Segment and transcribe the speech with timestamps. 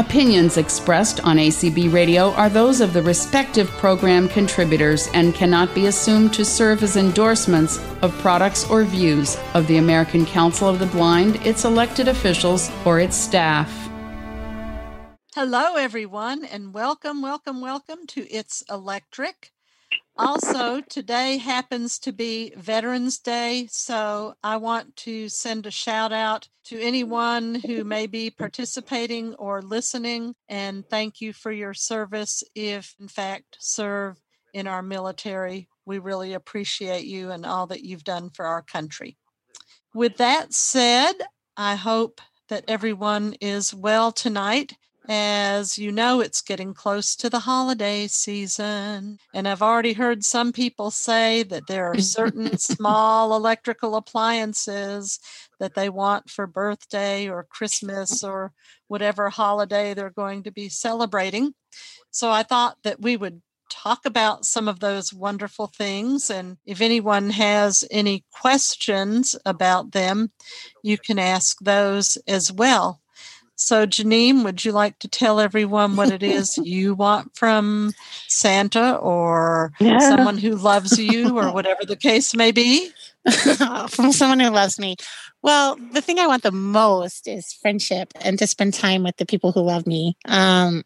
[0.00, 5.88] Opinions expressed on ACB Radio are those of the respective program contributors and cannot be
[5.88, 10.86] assumed to serve as endorsements of products or views of the American Council of the
[10.86, 13.70] Blind, its elected officials, or its staff.
[15.34, 19.52] Hello, everyone, and welcome, welcome, welcome to It's Electric
[20.20, 26.46] also, today happens to be Veterans Day, so I want to send a shout out
[26.64, 32.94] to anyone who may be participating or listening, and thank you for your service if,
[33.00, 34.20] in fact, serve
[34.52, 35.68] in our military.
[35.86, 39.16] We really appreciate you and all that you've done for our country.
[39.94, 41.14] With that said,
[41.56, 44.74] I hope that everyone is well tonight
[45.08, 49.18] as you know, it's getting close to the holiday season.
[49.34, 55.18] And I've already heard some people say that there are certain small electrical appliances
[55.58, 58.52] that they want for birthday or Christmas or
[58.88, 61.54] whatever holiday they're going to be celebrating.
[62.10, 66.28] So I thought that we would talk about some of those wonderful things.
[66.28, 70.32] And if anyone has any questions about them,
[70.82, 72.99] you can ask those as well.
[73.60, 77.92] So, Janine, would you like to tell everyone what it is you want from
[78.26, 82.90] Santa or someone who loves you or whatever the case may be?
[83.90, 84.96] from someone who loves me.
[85.42, 89.26] Well, the thing I want the most is friendship and to spend time with the
[89.26, 90.16] people who love me.
[90.24, 90.82] Um,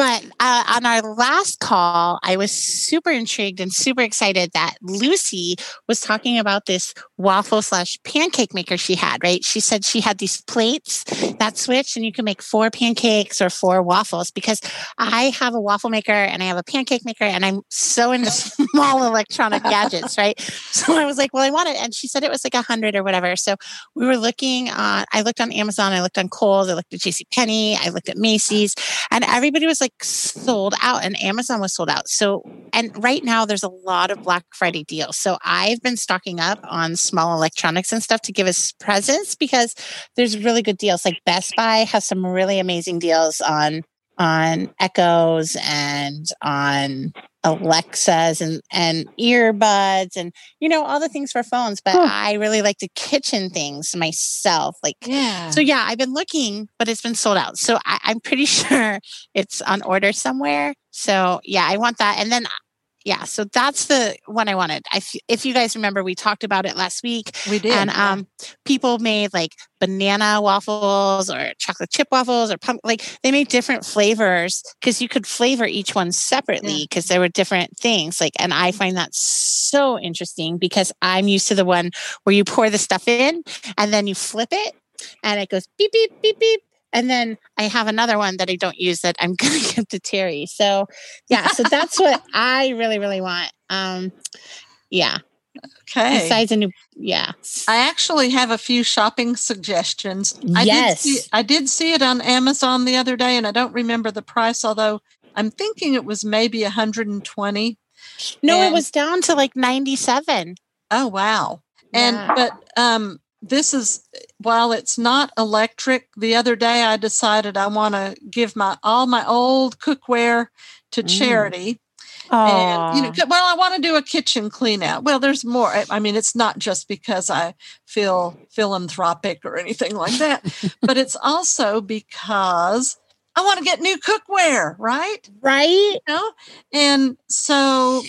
[0.00, 5.56] but uh, on our last call, I was super intrigued and super excited that Lucy
[5.88, 9.44] was talking about this waffle slash pancake maker she had, right?
[9.44, 11.04] She said she had these plates
[11.38, 14.62] that switch and you can make four pancakes or four waffles because
[14.96, 18.30] I have a waffle maker and I have a pancake maker and I'm so into
[18.72, 20.40] small electronic gadgets, right?
[20.70, 21.76] So I was like, well, I want it.
[21.76, 23.36] And she said it was like a hundred or whatever.
[23.36, 23.56] So
[23.94, 27.00] we were looking on, I looked on Amazon, I looked on Kohl's, I looked at
[27.00, 28.74] JC Penney, I looked at Macy's,
[29.10, 32.08] and everybody was like, like sold out and Amazon was sold out.
[32.08, 35.16] So, and right now there's a lot of Black Friday deals.
[35.16, 39.74] So I've been stocking up on small electronics and stuff to give us presents because
[40.16, 41.04] there's really good deals.
[41.04, 43.82] Like Best Buy has some really amazing deals on
[44.18, 47.12] on echoes and on
[47.44, 47.60] Mm.
[47.62, 52.06] Alexas and and earbuds and you know all the things for phones but huh.
[52.06, 56.88] I really like the kitchen things myself like yeah so yeah I've been looking but
[56.88, 58.98] it's been sold out so I, I'm pretty sure
[59.34, 62.46] it's on order somewhere so yeah I want that and then
[63.04, 66.66] yeah so that's the one i wanted I, if you guys remember we talked about
[66.66, 68.12] it last week we did and yeah.
[68.12, 68.26] um
[68.64, 73.84] people made like banana waffles or chocolate chip waffles or pump like they made different
[73.84, 77.14] flavors because you could flavor each one separately because yeah.
[77.14, 81.54] there were different things like and i find that so interesting because i'm used to
[81.54, 81.90] the one
[82.24, 83.42] where you pour the stuff in
[83.78, 84.74] and then you flip it
[85.22, 86.60] and it goes beep beep beep beep
[86.92, 89.88] and then I have another one that I don't use that I'm going to give
[89.88, 90.46] to Terry.
[90.46, 90.86] So,
[91.28, 93.52] yeah, so that's what I really, really want.
[93.68, 94.12] Um,
[94.90, 95.18] yeah.
[95.90, 96.20] Okay.
[96.20, 97.32] Besides a new, yeah.
[97.68, 100.38] I actually have a few shopping suggestions.
[100.54, 101.02] I yes.
[101.02, 104.10] Did see, I did see it on Amazon the other day, and I don't remember
[104.10, 105.00] the price, although
[105.34, 107.78] I'm thinking it was maybe 120.
[108.42, 110.54] No, and, it was down to like 97.
[110.90, 111.62] Oh, wow.
[111.92, 112.34] And, yeah.
[112.34, 114.06] but, um, this is
[114.38, 119.06] while it's not electric the other day i decided i want to give my all
[119.06, 120.48] my old cookware
[120.90, 121.18] to mm.
[121.18, 121.80] charity.
[122.28, 122.48] Mm.
[122.48, 125.68] and you know well i want to do a kitchen clean out well there's more
[125.68, 127.54] I, I mean it's not just because i
[127.86, 130.44] feel philanthropic or anything like that
[130.80, 132.98] but it's also because
[133.34, 135.28] i want to get new cookware right?
[135.40, 135.68] Right?
[135.68, 136.32] You know?
[136.72, 138.02] And so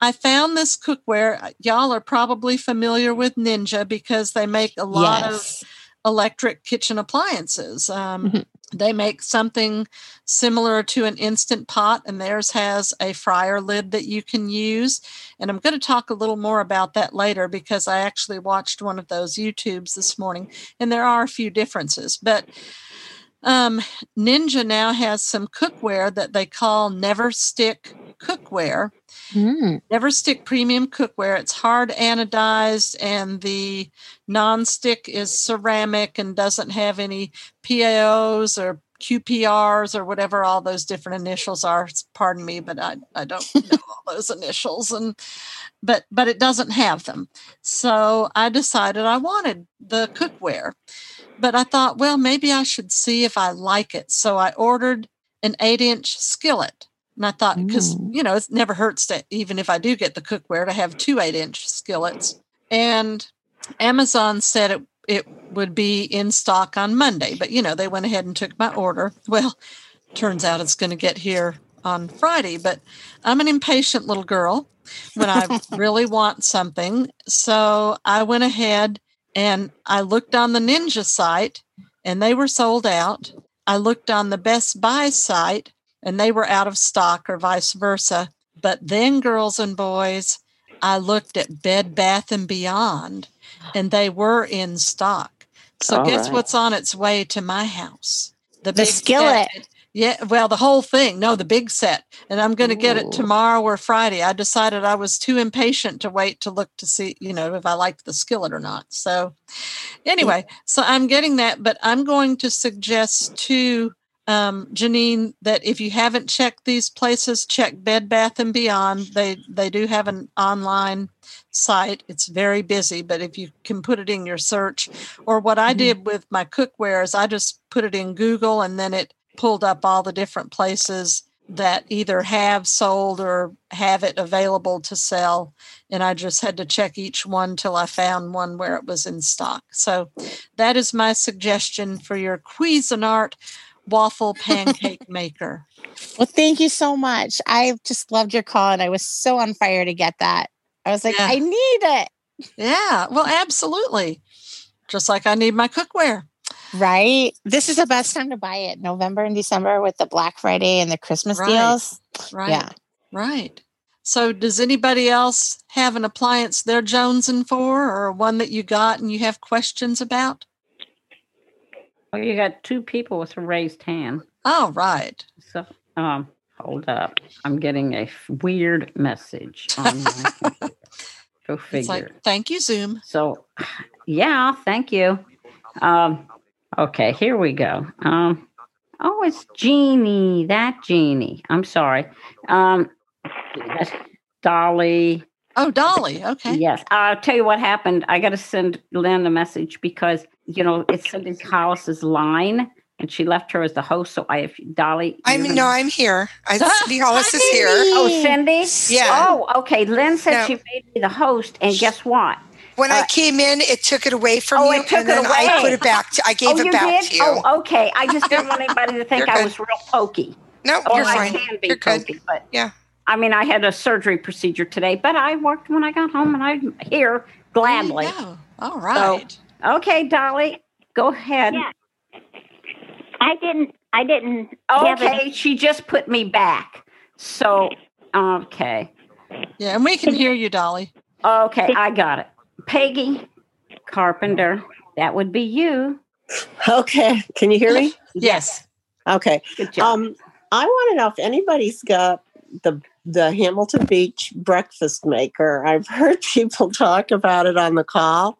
[0.00, 1.42] I found this cookware.
[1.42, 5.62] Uh, y'all are probably familiar with Ninja because they make a lot yes.
[5.62, 5.68] of
[6.04, 7.90] electric kitchen appliances.
[7.90, 8.40] Um, mm-hmm.
[8.76, 9.88] They make something
[10.26, 15.00] similar to an instant pot, and theirs has a fryer lid that you can use.
[15.40, 18.82] And I'm going to talk a little more about that later because I actually watched
[18.82, 22.18] one of those YouTubes this morning, and there are a few differences.
[22.18, 22.46] But
[23.42, 23.80] um,
[24.18, 28.90] Ninja now has some cookware that they call Never Stick cookware
[29.32, 29.82] Mm.
[29.90, 31.38] Never stick premium cookware.
[31.38, 33.90] It's hard anodized, and the
[34.26, 37.32] non-stick is ceramic and doesn't have any
[37.62, 41.88] PAOs or QPRs or whatever all those different initials are.
[42.14, 45.18] Pardon me, but I, I don't know all those initials and
[45.82, 47.28] but but it doesn't have them.
[47.62, 50.72] So I decided I wanted the cookware.
[51.38, 54.10] But I thought, well, maybe I should see if I like it.
[54.10, 55.08] So I ordered
[55.42, 56.86] an eight inch skillet.
[57.16, 60.14] And I thought, because, you know, it never hurts to, even if I do get
[60.14, 62.40] the cookware, to have two eight inch skillets.
[62.70, 63.26] And
[63.80, 67.34] Amazon said it, it would be in stock on Monday.
[67.34, 69.12] But you know, they went ahead and took my order.
[69.26, 69.58] Well,
[70.14, 72.80] turns out it's going to get here on Friday, but
[73.24, 74.68] I'm an impatient little girl
[75.14, 77.08] when I really want something.
[77.26, 79.00] So I went ahead
[79.34, 81.62] and I looked on the Ninja site
[82.04, 83.32] and they were sold out.
[83.66, 85.72] I looked on the Best Buy site
[86.02, 88.30] and they were out of stock or vice versa.
[88.60, 90.38] But then, girls and boys,
[90.82, 93.28] I looked at Bed Bath and Beyond
[93.74, 95.46] and they were in stock.
[95.80, 96.32] So All guess right.
[96.32, 98.34] what's on its way to my house?
[98.64, 99.48] The big skillet.
[99.52, 99.68] set.
[99.94, 101.18] Yeah, well, the whole thing.
[101.18, 102.04] No, the big set.
[102.28, 104.22] And I'm going to get it tomorrow or Friday.
[104.22, 107.64] I decided I was too impatient to wait to look to see, you know, if
[107.64, 108.86] I liked the skillet or not.
[108.90, 110.00] So, mm.
[110.04, 113.92] anyway, so I'm getting that, but I'm going to suggest to
[114.28, 119.14] um, Janine that if you haven't checked these places, check Bed Bath and Beyond.
[119.14, 121.08] They they do have an online
[121.50, 122.04] site.
[122.08, 124.88] It's very busy, but if you can put it in your search,
[125.26, 125.78] or what I Mhm.
[125.78, 129.64] did with my cookware is I just put it in Google and then it pulled
[129.64, 135.54] up all the different places that either have sold or have it available to sell.
[135.90, 139.06] And I just had to check each one till I found one where it was
[139.06, 139.62] in stock.
[139.72, 140.10] So
[140.56, 143.32] that is my suggestion for your Cuisinart
[143.90, 145.66] waffle pancake maker.
[146.18, 147.40] Well, thank you so much.
[147.46, 150.50] I just loved your call and I was so on fire to get that.
[150.84, 151.28] I was like, Yeah.
[151.30, 152.08] I need it.
[152.56, 154.22] Yeah, well, absolutely.
[154.88, 156.22] Just like I need my cookware.
[156.74, 157.32] Right.
[157.44, 158.80] This is the best time to buy it.
[158.80, 161.48] November and December with the Black Friday and the Christmas Right.
[161.48, 162.00] deals.
[162.32, 162.50] Right.
[162.50, 162.68] Yeah.
[163.12, 163.60] Right.
[164.02, 169.00] So, does anybody else have an appliance they're jonesing for, or one that you got
[169.00, 170.46] and you have questions about?
[172.12, 174.22] Oh, you got two people with a raised hand.
[174.44, 175.22] Oh, right.
[175.52, 175.66] So,
[175.96, 176.28] um,
[176.58, 177.14] hold up.
[177.44, 180.32] I'm getting a weird message on my.
[181.46, 181.88] Go It's figure.
[181.88, 183.00] like, thank you, Zoom.
[183.04, 183.46] So,
[184.06, 185.18] yeah, thank you.
[185.80, 186.28] Um,
[186.76, 187.86] okay, here we go.
[188.00, 188.48] Um,
[189.00, 190.44] oh, it's Jeannie.
[190.46, 191.42] That Jeannie.
[191.48, 192.04] I'm sorry.
[192.48, 192.90] Um,
[193.66, 193.90] that's
[194.42, 195.24] Dolly.
[195.56, 196.22] Oh, Dolly.
[196.22, 196.54] Okay.
[196.54, 198.04] Yes, I'll tell you what happened.
[198.08, 203.12] I got to send Lynn a message because you know it's Cindy Hollis's line, and
[203.12, 204.12] she left her as the host.
[204.14, 206.28] So I, if Dolly, I'm no, I'm here.
[206.48, 207.68] I Cindy Hollis is here.
[207.68, 208.64] Oh, Cindy.
[208.92, 209.26] Yeah.
[209.28, 209.84] Oh, okay.
[209.84, 210.46] Lynn said No.
[210.46, 212.38] she made me the host, and guess what?
[212.76, 215.08] When I Uh, came in, it took it away from Oh, you, it took and
[215.08, 216.10] it then I put it back.
[216.12, 217.10] To, I gave oh, it you back did?
[217.10, 217.22] to you.
[217.44, 217.90] Oh, okay.
[217.96, 220.36] I just didn't want anybody to think I was real pokey.
[220.64, 221.32] no, Oh, you're I fine.
[221.32, 222.00] can be You're good.
[222.06, 222.70] pokey, but Yeah.
[223.08, 226.34] I mean, I had a surgery procedure today, but I worked when I got home,
[226.34, 228.04] and I'm here gladly.
[228.06, 228.38] There you go.
[228.60, 229.38] All right.
[229.64, 230.62] Okay, Dolly,
[230.94, 231.54] go ahead.
[231.54, 231.72] Yeah.
[233.20, 233.74] I didn't.
[233.92, 234.50] I didn't.
[234.68, 235.12] have it.
[235.12, 236.84] Okay, she just put me back.
[237.16, 237.70] So,
[238.14, 238.92] okay.
[239.58, 240.92] Yeah, and we can hear you, Dolly.
[241.24, 242.26] Okay, I got it.
[242.66, 243.26] Peggy
[243.86, 244.62] Carpenter,
[244.96, 245.98] that would be you.
[246.68, 247.22] Okay.
[247.34, 247.92] Can you hear me?
[248.14, 248.66] Yes.
[249.08, 249.40] Okay.
[249.56, 249.98] Good job.
[249.98, 250.16] Um,
[250.52, 252.22] I want to know if anybody's got
[252.62, 255.64] the the Hamilton Beach breakfast maker.
[255.64, 258.38] I've heard people talk about it on the call,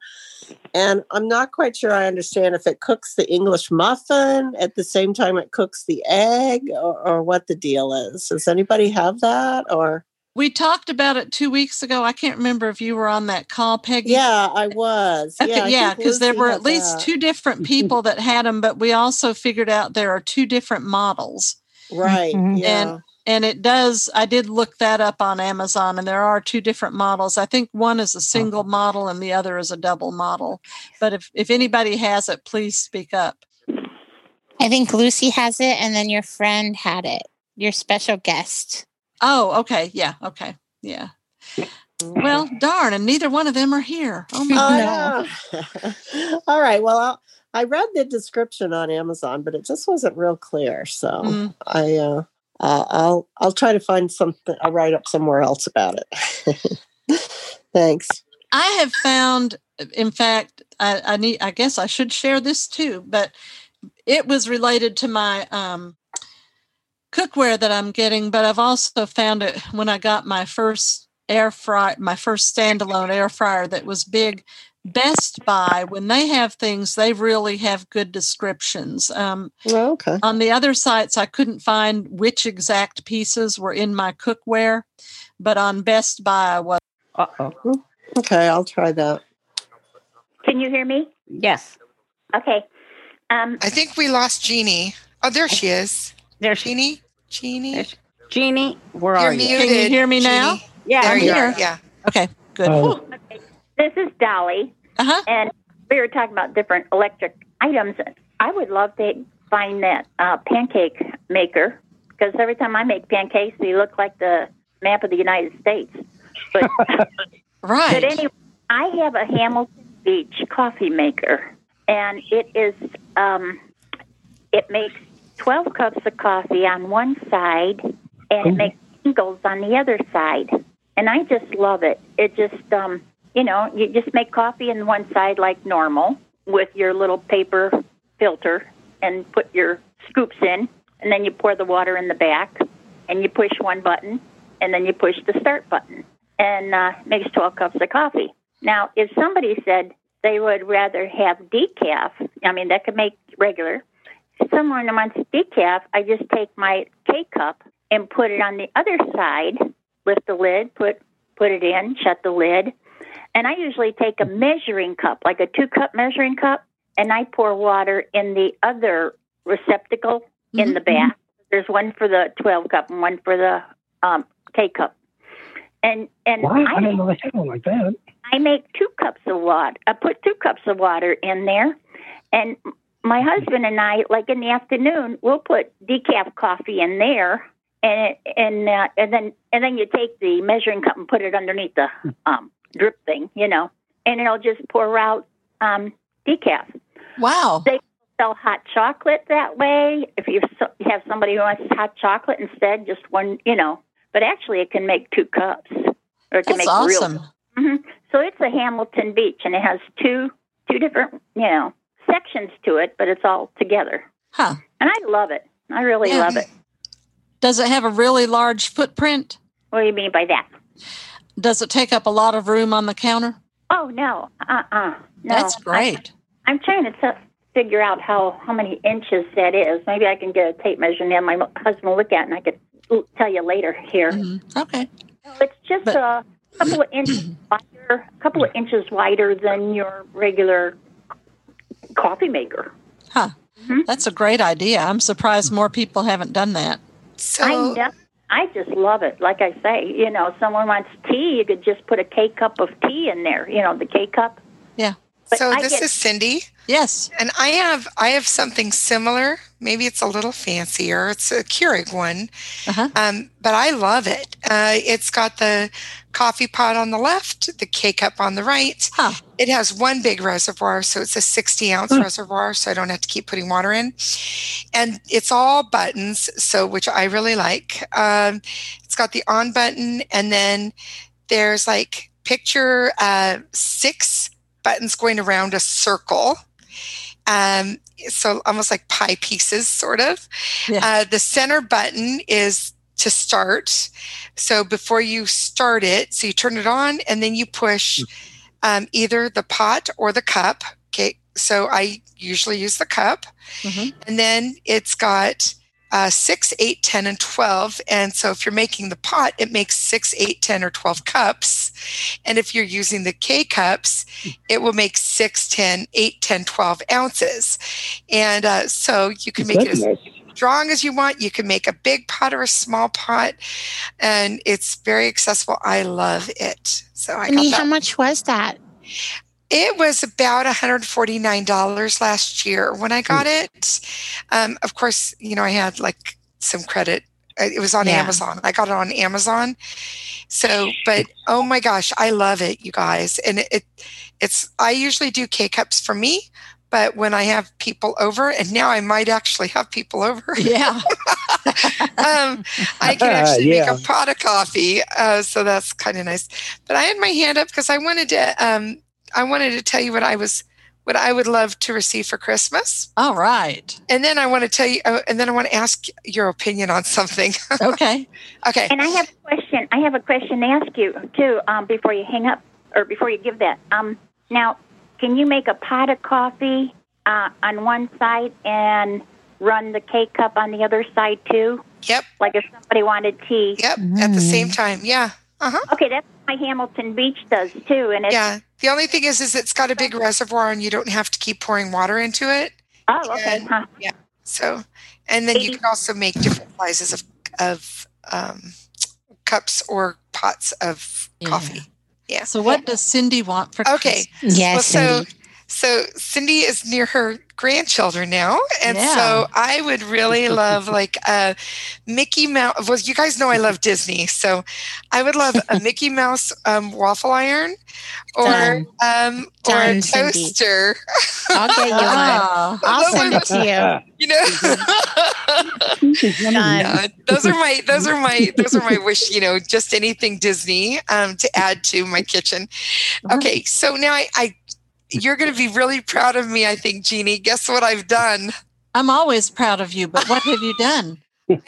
[0.75, 4.85] and I'm not quite sure I understand if it cooks the English muffin at the
[4.85, 8.29] same time it cooks the egg, or, or what the deal is.
[8.29, 9.65] Does anybody have that?
[9.73, 10.05] Or
[10.35, 12.05] We talked about it two weeks ago.
[12.05, 14.11] I can't remember if you were on that call, Peggy.
[14.11, 15.37] yeah, I was.
[15.43, 17.01] Okay, yeah, think because there were at least that.
[17.03, 20.85] two different people that had them, but we also figured out there are two different
[20.85, 21.57] models.
[21.93, 22.35] Right.
[22.35, 22.59] Mhm.
[22.59, 22.83] Yeah.
[22.83, 23.03] And
[23.45, 27.37] it does, I did look that up on Amazon, and there are two different models.
[27.37, 30.63] I think one is a single model and the other is a double model.
[31.01, 33.37] But if, if anybody has it, please speak up.
[34.61, 37.23] I think Lucy has it and then your friend had it.
[37.57, 38.87] Your special guest.
[39.21, 39.91] Oh, okay.
[39.93, 40.15] Yeah.
[40.23, 40.57] Okay.
[40.83, 41.09] Yeah.
[42.03, 44.27] Well, darn, and neither one of them are here.
[44.33, 46.41] Oh, my Oh, no.
[46.47, 46.83] All right.
[46.83, 50.87] Well, I'll, I read the description on Amazon, but it just wasn't real clear.
[50.87, 51.55] So Mm.
[51.67, 52.23] I, uh,
[52.61, 54.57] uh, I'll, I'll try to find something.
[54.63, 56.79] I'll write up somewhere else about it.
[57.73, 58.09] Thanks.
[58.53, 59.57] I have found,
[59.95, 61.39] in fact, I, I need.
[61.41, 63.31] I guess I should share this too, but
[64.07, 65.97] it was related to my um,
[67.13, 68.31] cookware that I'm getting.
[68.31, 73.11] But I've also found it when I got my first air fry, my first standalone
[73.11, 74.45] air fryer that was big.
[74.85, 79.11] Best Buy, when they have things, they really have good descriptions.
[79.11, 80.19] Um, Well, okay.
[80.23, 84.83] on the other sites, I couldn't find which exact pieces were in my cookware,
[85.39, 86.79] but on Best Buy, I was.
[87.15, 87.85] Uh oh.
[88.17, 88.49] Okay.
[88.49, 89.23] I'll try that.
[90.45, 91.09] Can you hear me?
[91.27, 91.77] Yes.
[92.35, 92.65] Okay.
[93.31, 94.95] Um, I think we lost Jeannie.
[95.23, 96.15] Oh, there she is.
[96.39, 96.71] There's she.
[96.71, 97.03] Jeannie.
[97.29, 97.75] Jeannie.
[97.75, 97.97] There's
[98.31, 99.39] Jeannie, where You're are you?
[99.49, 99.67] muted.
[99.69, 100.59] Can you hear me now?
[100.87, 101.45] Yeah, There I'm you here.
[101.45, 101.59] are.
[101.59, 101.79] Yeah.
[102.09, 103.01] Okay, good.
[103.79, 105.23] This is Dolly, Uh huh.
[105.27, 105.51] and
[105.91, 107.97] we were talking about different electric items.
[108.41, 111.81] I would love to find that uh, pancake maker
[112.11, 114.49] because every time I make pancakes, they look like the
[114.83, 115.91] map of the United States.
[116.53, 116.65] But,
[117.63, 118.03] Right.
[118.03, 118.31] but anyway,
[118.71, 121.55] I have a Hamilton Beach coffee maker,
[121.87, 122.75] and it is
[123.17, 123.59] um,
[124.53, 125.01] it makes
[125.39, 127.81] twelve cups of coffee on one side,
[128.31, 130.49] and it makes singles on the other side.
[130.97, 132.01] And I just love it.
[132.17, 133.03] It just um,
[133.35, 136.17] you know, you just make coffee on one side like normal
[136.47, 137.71] with your little paper
[138.19, 138.71] filter
[139.03, 140.69] and put your scoops in,
[141.01, 142.59] and then you pour the water in the back,
[143.09, 144.21] and you push one button,
[144.61, 146.05] and then you push the start button,
[146.39, 148.33] and uh, makes 12 cups of coffee.
[148.61, 149.93] Now, if somebody said
[150.23, 152.11] they would rather have decaf,
[152.45, 153.85] I mean, that could make regular.
[154.41, 158.69] If someone wants decaf, I just take my K cup and put it on the
[158.75, 159.59] other side,
[160.05, 161.01] lift the lid, put
[161.37, 162.73] put it in, shut the lid,
[163.39, 166.65] and I usually take a measuring cup, like a two cup measuring cup,
[166.97, 169.15] and I pour water in the other
[169.45, 170.23] receptacle
[170.55, 171.17] in the back.
[171.53, 173.63] There's one for the 12 cup and one for the
[174.05, 174.25] um,
[174.57, 174.97] K cup.
[175.85, 177.95] And and Wow, I didn't know they had one like that.
[178.33, 179.77] I make two cups of water.
[179.87, 181.79] I put two cups of water in there,
[182.33, 182.57] and
[183.05, 187.47] my husband and I, like in the afternoon, we'll put decaf coffee in there,
[187.85, 191.23] and it, and uh, and then and then you take the measuring cup and put
[191.23, 191.87] it underneath the
[192.27, 193.71] um, drip thing, you know,
[194.07, 195.27] and it'll just pour out
[195.61, 195.93] um,
[196.27, 196.65] decaf.
[197.19, 197.63] Wow.
[197.65, 197.79] They
[198.21, 200.07] sell hot chocolate that way.
[200.17, 200.41] If you
[200.89, 203.81] have somebody who wants hot chocolate instead, just one, you know.
[204.13, 207.21] But actually, it can make two cups, or it can That's make real awesome.
[207.57, 207.77] hmm
[208.11, 210.31] So it's a Hamilton Beach, and it has two
[210.71, 211.73] two different you know
[212.07, 214.03] sections to it, but it's all together.
[214.31, 214.55] Huh.
[214.81, 215.45] And I love it.
[215.71, 216.21] I really Yeah.
[216.21, 216.49] love it.
[217.41, 219.39] Does it have a really large footprint?
[219.71, 220.47] What do you mean by that?
[221.39, 223.37] Does it take up a lot of room on the counter?
[223.71, 225.35] Oh no, uh uh no.
[225.35, 226.13] That's great.
[226.47, 227.19] I, am trying to t-
[227.55, 229.87] figure out how how many inches that is.
[229.87, 232.25] Maybe I can get a tape measure and have my husband will look at, it
[232.25, 232.59] and I could
[232.91, 234.13] l- tell you later here.
[234.13, 234.57] Mhm.
[234.57, 234.89] Okay.
[235.41, 236.25] It's just But- a
[236.59, 240.77] couple of inches wider, a couple of inches wider than your regular
[241.95, 242.73] coffee maker.
[243.11, 243.31] Huh.
[243.87, 244.79] That's a great idea.
[244.81, 246.81] I'm surprised more people haven't done that.
[247.17, 247.75] So
[248.31, 249.21] I just love it.
[249.21, 252.61] Like I say, you know, someone wants tea, you could just put a K cup
[252.61, 253.49] of tea in there.
[253.49, 254.41] You know, the K cup.
[254.77, 254.95] Yeah.
[255.31, 257.11] But so I this get- is Cindy, Yes.
[257.19, 259.41] and I have I have something similar.
[259.61, 261.09] Maybe it's a little fancier.
[261.09, 262.31] It's a Keurig one,
[262.67, 262.89] Uh-huh.
[262.95, 264.37] um, but I love it.
[264.49, 265.71] Uh, it's got the
[266.13, 268.89] coffee pot on the left, the K cup on the right.
[268.95, 269.13] Huh.
[269.37, 273.01] It has one big reservoir, so it's a 60 ounce reservoir, so I don't have
[273.01, 273.93] to keep putting water in.
[274.73, 277.85] And it's all buttons, so which I really like.
[277.97, 278.41] Um,
[278.85, 280.73] it's got the on button, and then
[281.29, 284.31] there's like picture uh, six
[284.63, 286.37] buttons going around a circle.
[287.27, 290.29] Um, so almost like pie pieces, sort of.
[290.69, 290.81] Yeah.
[290.83, 293.91] Uh, the center button is to start.
[294.37, 298.03] So before you start it, so you turn it on and then you push
[298.63, 300.65] um, either the pot or the cup.
[300.89, 301.19] Okay.
[301.37, 303.27] So I usually use the cup.
[303.63, 303.93] Mhm.
[304.07, 305.55] And then it's got
[305.93, 307.81] uh, 6, 8, 10, and 12.
[307.89, 311.73] And so if you're making the pot, it makes 6, 8, 10, or 12 cups.
[312.25, 314.05] And if you're using the K cups,
[314.49, 317.59] it will make 6, 10, 8, 10, 12 ounces.
[318.11, 319.99] And uh, so you can make it as Goodness.
[320.35, 321.21] strong as you want.
[321.21, 323.35] You can make a big pot or a small pot,
[323.99, 325.59] and it's very accessible.
[325.63, 326.85] I love it.
[326.95, 328.59] So I got Cindy, how much was that?
[329.51, 333.81] It was about $149 last year when I got it.
[334.31, 337.03] Um, of course, you know, I had like some credit.
[337.41, 338.01] Uh, It was on Yeah.
[338.01, 338.41] Amazon.
[338.45, 339.57] I got it on Amazon.
[340.29, 343.19] So, but oh my gosh, I love it, you guys.
[343.21, 343.65] And it, it
[344.21, 346.23] it's I usually do K cups for me,
[346.71, 350.81] but when I have people over, and now I might actually have people over, Yeah.
[351.97, 352.45] um,
[352.81, 353.61] I can actually Yeah.
[353.67, 354.81] make a pot of coffee.
[354.99, 356.29] Uh, so that's kind of nice.
[356.67, 358.79] But I had my hand up because I wanted to um,
[359.15, 360.45] I wanted to tell you what I was
[360.85, 363.79] what I would love to receive for Christmas, All right.
[363.91, 366.29] and then I want to tell you, uh, and then I want to ask your
[366.29, 367.35] opinion on something.
[367.61, 368.09] Okay.
[368.47, 368.69] okay.
[368.71, 369.69] And I have a question.
[369.71, 371.41] I have a question to ask you too.
[371.47, 372.41] Um, before you hang up,
[372.75, 373.59] or before you give that.
[373.71, 373.99] Um,
[374.31, 374.57] now,
[374.99, 376.75] can you make a pot of coffee
[377.07, 379.03] uh, on one side and
[379.41, 381.63] run the K cup on the other side too?
[381.83, 382.05] Yep.
[382.21, 383.57] Like if somebody wanted tea.
[383.59, 383.79] Yep.
[384.01, 384.81] At the same time.
[384.83, 385.11] Yeah.
[385.41, 385.75] Uh huh.
[385.75, 388.41] Okay, that's what my Hamilton Beach does too, and it's Yeah.
[388.61, 391.19] The only thing is, is it's got a big reservoir, and you don't have to
[391.19, 392.53] keep pouring water into it.
[392.89, 393.37] oh okay.
[393.39, 393.67] and- Huh.
[394.25, 394.63] So,
[395.09, 397.03] and then you can also make different sizes of
[397.39, 398.53] of um,
[399.25, 401.29] cups or pots of Yeah.
[401.29, 401.63] coffee.
[402.09, 402.25] Yeah.
[402.25, 404.05] So what does Cindy want for Okay.
[404.21, 404.39] Christmas?
[404.39, 405.11] Yes, well, so Cindy.
[405.49, 408.95] So Cindy is near her grandchildren now, and Yeah.
[408.95, 411.35] so I would really love like a
[411.87, 412.69] Mickey Mouse.
[412.69, 414.45] Well, you guys know I love Disney, so
[414.93, 417.55] I would love a Mickey Mouse um, waffle iron,
[418.17, 418.67] or Done.
[418.85, 420.13] um, or a Done, Cindy.
[420.13, 420.77] toaster.
[421.35, 422.23] I'll get you one.
[422.23, 423.81] Ah, I'll send it to you.
[423.99, 424.25] You know.
[426.33, 426.61] Done.
[426.61, 430.19] Yeah, those are my those are my those are my wish you know just anything
[430.19, 432.49] disney um, to add to my kitchen
[433.11, 434.35] okay so now i, I
[434.91, 438.31] you're going to be really proud of me i think jeannie guess what i've done
[438.75, 440.99] I'm always proud of you, but what have you done?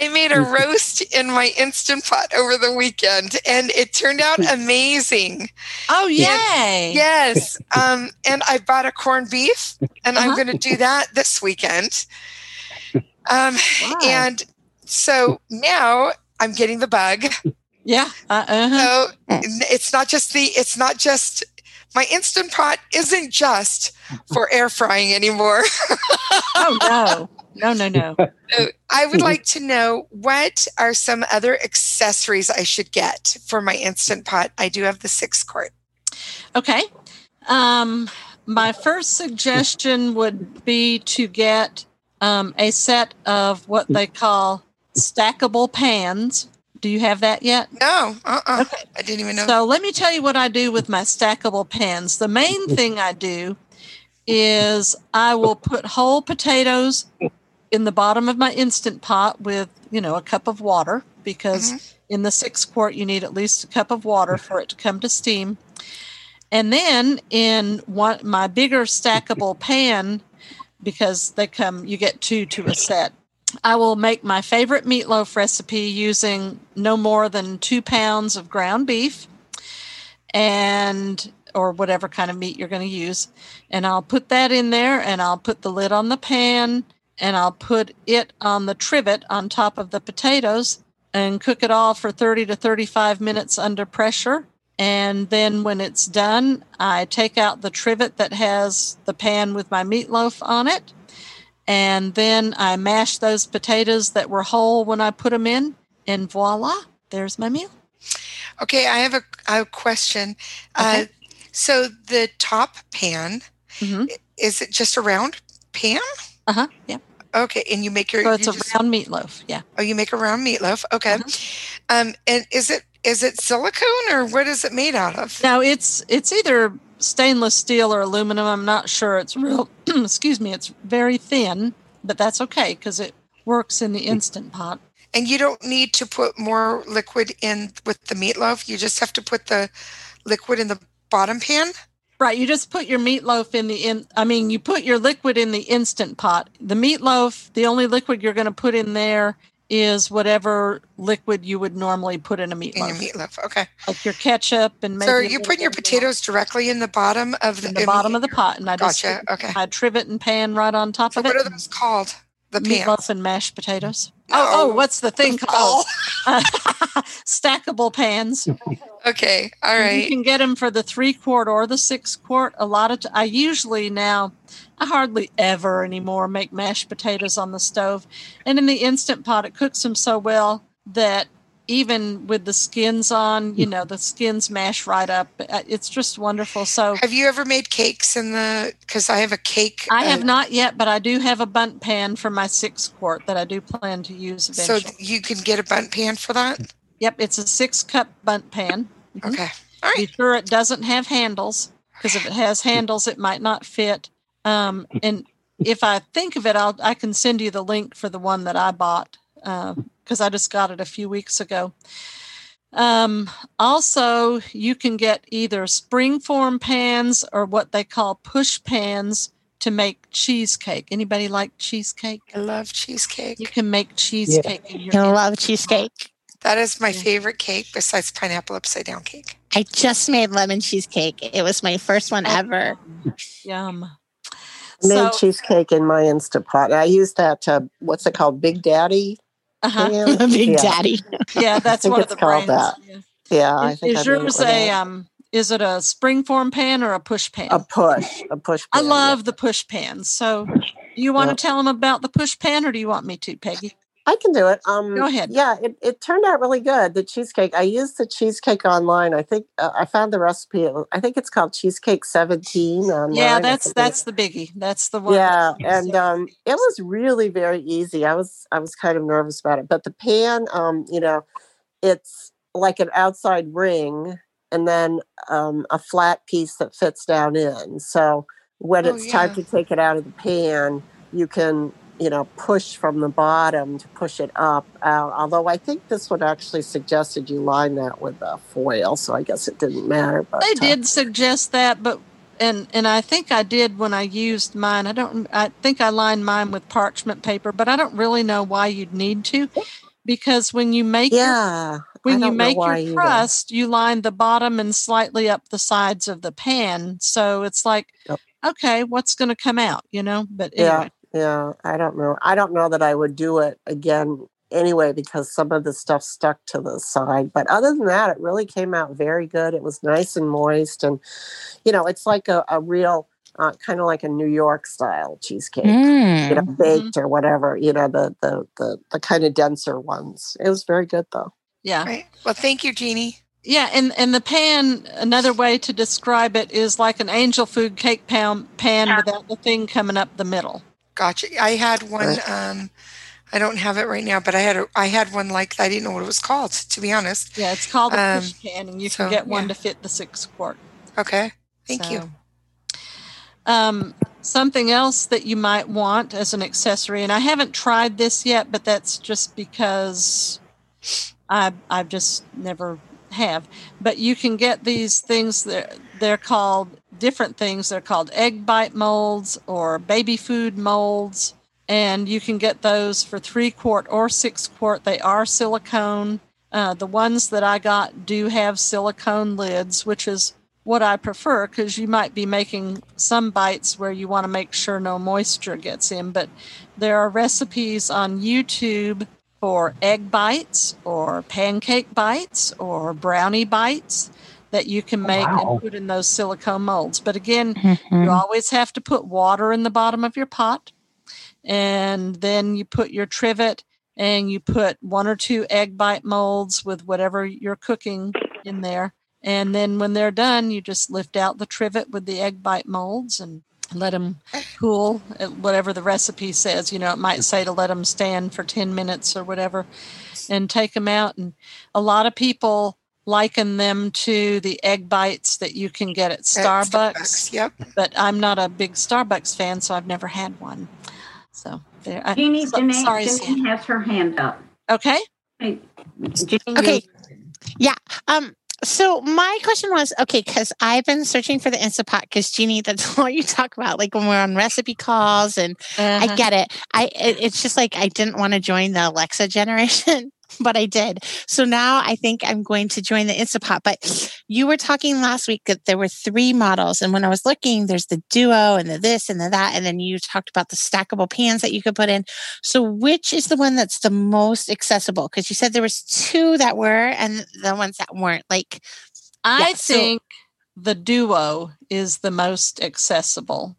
[0.00, 4.38] i made a roast in my instant pot over the weekend and it turned out
[4.52, 5.48] amazing
[5.88, 6.92] Oh, yay.
[6.94, 10.36] yes um, and i bought a corned beef and i'm Uh-huh.
[10.44, 12.06] going to do that this weekend
[13.30, 13.98] um, Wow.
[14.04, 14.42] and
[14.84, 17.24] so now i'm getting the bug
[17.82, 18.10] yeah.
[18.28, 18.78] Uh, uh-huh.
[19.30, 19.42] So
[19.72, 21.42] it's not just the it's not just
[21.94, 23.92] my instant pot isn't just
[24.32, 25.62] for air frying anymore.
[26.54, 27.28] Oh, no.
[27.54, 28.16] No, no, no.
[28.50, 33.60] So I would like to know what are some other accessories I should get for
[33.60, 34.50] my instant pot.
[34.58, 35.70] I do have the six quart.
[36.56, 36.82] Okay.
[37.48, 38.10] Um,
[38.46, 41.84] my first suggestion would be to get
[42.20, 44.64] um, a set of what they call
[44.96, 46.48] stackable pans.
[46.80, 47.68] Do you have that yet?
[47.80, 48.84] No, uh, uh Okay.
[48.96, 49.46] I didn't even know.
[49.46, 52.18] So let me tell you what I do with my stackable pans.
[52.18, 53.56] The main thing I do
[54.26, 57.06] is I will put whole potatoes
[57.70, 61.94] in the bottom of my instant pot with, you know, a cup of water because
[62.08, 64.76] in the six quart you need at least a cup of water for it to
[64.76, 65.58] come to steam.
[66.52, 70.20] And then in one my bigger stackable pan,
[70.82, 73.12] because they come, you get two to a set.
[73.64, 78.86] I will make my favorite meatloaf recipe using no more than two pounds of ground
[78.86, 79.26] beef
[80.32, 83.28] and or whatever kind of meat you're going to use.
[83.70, 86.84] And I'll put that in there and I'll put the lid on the pan
[87.18, 91.70] and I'll put it on the trivet on top of the potatoes and cook it
[91.70, 94.46] all for 30 to 35 minutes under pressure.
[94.78, 99.70] And then when it's done, I take out the trivet that has the pan with
[99.70, 100.94] my meatloaf on it.
[101.70, 105.76] And then I mash those potatoes that were whole when I put them in.
[106.04, 106.74] And voila,
[107.10, 107.70] there's my meal.
[108.60, 110.30] Okay, I have a, I have a question.
[110.76, 111.02] Okay.
[111.02, 111.06] Uh,
[111.52, 113.42] so the top pan
[113.78, 114.08] Mhm.
[114.36, 115.40] is it just a round
[115.72, 116.00] pan?
[116.48, 116.66] Uh huh.
[116.88, 116.98] Yeah.
[117.34, 119.42] Okay, and you make your So it's you a just- round meatloaf.
[119.48, 119.62] Yeah.
[119.78, 120.84] Oh, you make a round meatloaf.
[120.92, 121.14] Okay.
[121.14, 121.28] Uh-huh.
[121.88, 125.40] Um, and is it is it silicone or what is it made out of?
[125.42, 128.46] Now it's it's either stainless steel or aluminum.
[128.46, 129.18] I'm not sure.
[129.18, 129.70] It's real.
[129.86, 130.52] excuse me.
[130.52, 131.72] It's very thin,
[132.04, 133.14] but that's okay because it
[133.44, 134.80] works in the instant pot.
[135.14, 138.68] And you don't need to put more liquid in with the meatloaf.
[138.68, 139.68] You just have to put the
[140.24, 140.78] liquid in the
[141.10, 141.72] bottom pan.
[142.20, 142.36] Right.
[142.36, 144.06] You just put your meatloaf in the in.
[144.14, 146.50] I mean, you put your liquid in the instant pot.
[146.60, 149.38] The meatloaf, the only liquid you're going to put in there
[149.70, 152.90] is whatever liquid you would normally put in a meatloaf.
[152.90, 153.42] In your meatloaf.
[153.44, 153.66] Okay.
[153.88, 155.06] like your ketchup and maybe.
[155.08, 158.14] so are you putting your potatoes directly in the bottom of the, in the bottom
[158.16, 159.20] of the pot, and I just Gotcha.
[159.26, 159.52] put Okay.
[159.54, 161.38] my trivet and pan right on top So of what it.
[161.38, 162.14] What are those called?
[162.50, 162.58] The.
[162.58, 164.10] Meatloaf and mashed potatoes.
[164.32, 165.86] Oh, oh, what's the thing called?
[167.26, 168.48] Stackable pans.
[169.06, 169.50] okay.
[169.62, 172.54] All You can get them for the three quart or the six quart.
[172.58, 174.32] A lot of t- I usually now,
[174.78, 178.06] I hardly ever anymore make mashed potatoes on the stove,
[178.46, 181.26] and in the instant pot it cooks them so well that
[181.70, 185.28] even with the skins on, you know, the skins mash right up.
[185.38, 186.64] Uh, It's just wonderful.
[186.66, 188.74] So Have you ever made cakes in the?
[188.80, 189.86] Because I have a cake.
[189.88, 192.88] I have uh, not yet, but I do have a Bundt pan for my six
[192.88, 196.32] quart that I do plan to use So you can get a Bundt pan for
[196.32, 196.74] that.
[196.98, 198.88] yep, it's a six cup Bundt pan.
[199.16, 199.32] Mhm.
[199.32, 199.48] Okay.
[199.82, 203.64] All Be sure it doesn't have handles because if it has handles, it might not
[203.64, 204.10] fit.
[204.44, 205.24] Um, and
[205.58, 208.42] if I think of it, I'll I can send you the link for the one
[208.44, 209.18] that I bought
[210.10, 211.72] because I just got it a few weeks ago.
[212.72, 219.70] Um, also, you can get either springform pans or what they call push pans to
[219.70, 220.88] make cheesecake.
[220.90, 222.22] Anybody like cheesecake?
[222.34, 223.38] I love cheesecake.
[223.38, 226.10] You can make cheesecake in your I love cheesecake.
[226.40, 227.02] That is my Yeah.
[227.02, 229.38] favorite cake besides pineapple upside down cake.
[229.54, 231.20] I just made lemon cheesecake.
[231.22, 232.76] It was my first one ever.
[233.44, 233.84] Yum.
[233.84, 236.72] I made So, cheesecake in my Instant Pot.
[236.72, 238.40] I used that, uh, what's it called?
[238.40, 239.18] Big Daddy?
[239.62, 239.88] Uh-huh.
[239.90, 240.18] pan?
[240.30, 240.56] Big yeah.
[240.56, 241.00] Daddy.
[241.34, 242.48] yeah, that's think one of it's the called brands.
[242.48, 242.74] that.
[242.86, 243.00] Yeah.
[243.30, 244.68] Yeah, I Is, think is I yours a that.
[244.82, 245.06] um?
[245.32, 247.48] Is it a springform pan or a push pan?
[247.52, 248.64] a push, a push.
[248.72, 250.10] I pan, love the push pans.
[250.10, 251.34] So, do you want Yeah.
[251.36, 253.76] to tell them about the push pan, or do you want me to, Peggy?
[254.10, 254.60] I can do it.
[254.66, 255.30] Um, Go ahead.
[255.30, 256.94] Yeah, it, it turned out really good.
[256.94, 257.54] The cheesecake.
[257.54, 259.14] I used the cheesecake online.
[259.14, 260.68] I think uh, I found the recipe.
[260.90, 262.82] I think it's called Cheesecake Seventeen.
[262.84, 263.16] Online.
[263.16, 264.50] Yeah, that's that's the biggie.
[264.56, 265.14] That's the one.
[265.14, 268.04] yeah, and um, it was really very easy.
[268.04, 271.24] I was I was kind of nervous about it, but the pan, um, you know,
[271.82, 274.18] it's like an outside ring
[274.50, 277.78] and then um, a flat piece that fits down in.
[277.78, 278.26] So
[278.58, 282.24] when Oh, it's time to take it out of the pan, you can you know
[282.36, 285.12] push from the bottom to push it up out.
[285.12, 289.22] Although I think this one actually suggested you line that with uh, foil, so I
[289.22, 290.22] guess it didn't matter.
[290.22, 292.00] But they uh, did suggest that, but
[292.40, 294.86] and and I think I did when I used mine.
[294.86, 295.28] I don't.
[295.32, 298.94] I think I lined mine with parchment paper, but I don't really know why you'd
[298.94, 299.48] need to,
[300.04, 301.80] because when you make yeah.
[301.80, 302.94] I when you make your either.
[302.94, 306.98] crust, you line the bottom and slightly up the sides of the pan.
[307.00, 308.20] So it's like, Yep.
[308.46, 310.26] okay, what's going to come out, you know?
[310.30, 310.88] But anyway, yeah.
[311.14, 312.16] I don't know.
[312.22, 316.02] I don't know that I would do it again anyway because some of the stuff
[316.02, 317.32] stuck to the side.
[317.32, 319.54] But other than that, it really came out very good.
[319.54, 321.00] It was nice and moist, and
[321.64, 325.18] you know, it's like a, a real uh, kind of like a New York style
[325.22, 325.64] cheesecake.
[325.66, 326.34] You Mm.
[326.46, 327.56] know, baked or whatever.
[327.56, 330.36] You know, the the the the kind of denser ones.
[330.40, 331.32] It was very good though.
[331.62, 331.84] yeah.
[331.84, 332.06] Right.
[332.24, 333.18] Well, thank you, Jeannie.
[333.42, 337.74] Yeah, and, and the pan, another way to describe it is like an angel food
[337.76, 340.62] cake pan, pan without the thing coming up the middle.
[341.00, 341.28] Gotcha.
[341.42, 342.08] I had one.
[342.08, 342.28] Right.
[342.28, 342.68] Um,
[343.32, 345.58] I don't have it right now, but I had a, I had one like.
[345.58, 347.38] I didn't know what it was called, to be honest.
[347.38, 349.48] Yeah, it's called a Um, push pan, and you so, can get one yeah.
[349.48, 350.58] to fit the six quart.
[350.98, 351.32] Okay.
[351.66, 352.10] Thank you.
[353.46, 358.26] Um, something else that you might want as an accessory, and I haven't tried this
[358.26, 360.38] yet, but that's just because
[361.30, 362.78] I I've just never
[363.12, 363.48] have.
[363.80, 367.68] But you can get these things that they're called different things.
[367.68, 371.34] They're called egg bite molds or baby food molds,
[371.68, 374.84] and you can get those for three quart or six quart.
[374.84, 376.20] They are silicone.
[376.52, 381.46] Uh, the ones that I got do have silicone lids, which is what I prefer
[381.46, 385.56] because you might be making some bites where you want to make sure no moisture
[385.56, 386.12] gets in.
[386.12, 386.28] But
[386.76, 389.06] there are recipes on YouTube
[389.40, 394.10] for egg bites or pancake bites or brownie bites
[394.50, 395.52] that you can make Wow.
[395.52, 397.00] and put in those silicone molds.
[397.00, 398.04] But again, Mhm.
[398.04, 400.72] you always have to put water in the bottom of your pot.
[401.44, 403.64] And then you put your trivet
[403.96, 408.12] and you put one or two egg bite molds with whatever you're cooking
[408.44, 408.92] in there.
[409.22, 412.66] And then when they're done, you just lift out the trivet with the egg bite
[412.66, 413.42] molds and
[413.74, 414.18] let them
[414.58, 414.98] cool,
[415.40, 416.72] whatever the recipe says.
[416.72, 419.66] You know, it might say to let them stand for 10 minutes or whatever
[420.28, 421.16] and take them out.
[421.16, 421.34] And
[421.74, 426.18] a lot of people liken them to the egg bites that you can get at
[426.20, 427.52] At Starbucks Yep.
[427.74, 430.68] but I'm not a big Starbucks fan, so I've never had one.
[431.32, 432.02] So there.
[432.04, 433.44] I, Jeannie, so- Janae, sorry, Janae Sam.
[433.46, 434.42] has her hand up.
[434.70, 434.98] Okay.
[435.38, 435.58] Hey,
[436.12, 436.82] Jeannie, Okay.
[437.58, 437.74] Yeah
[438.06, 442.60] um, so my question was okay because I've been searching for the Instapot because Jeannie,
[442.60, 443.78] that's all you talk about.
[443.78, 446.16] Like when we're on recipe calls, and I Uh-huh.
[446.16, 446.52] get it.
[446.72, 450.66] I it, it's just like I didn't want to join the Alexa generation, but I
[450.66, 450.98] did.
[451.26, 453.60] So now I think I'm going to join the Instapot.
[453.64, 457.24] But you were talking last week that there were three models, and when I was
[457.26, 460.50] looking, there's the Duo and the this and the that, and then you talked about
[460.50, 462.04] the stackable pans that you could put in.
[462.42, 465.08] So which is the one that's the most accessible?
[465.08, 468.24] Because you said there was two that were, and the ones that weren't.
[468.30, 468.60] Like
[469.24, 470.02] I yeah, so- think
[470.56, 473.56] the Duo is the most accessible.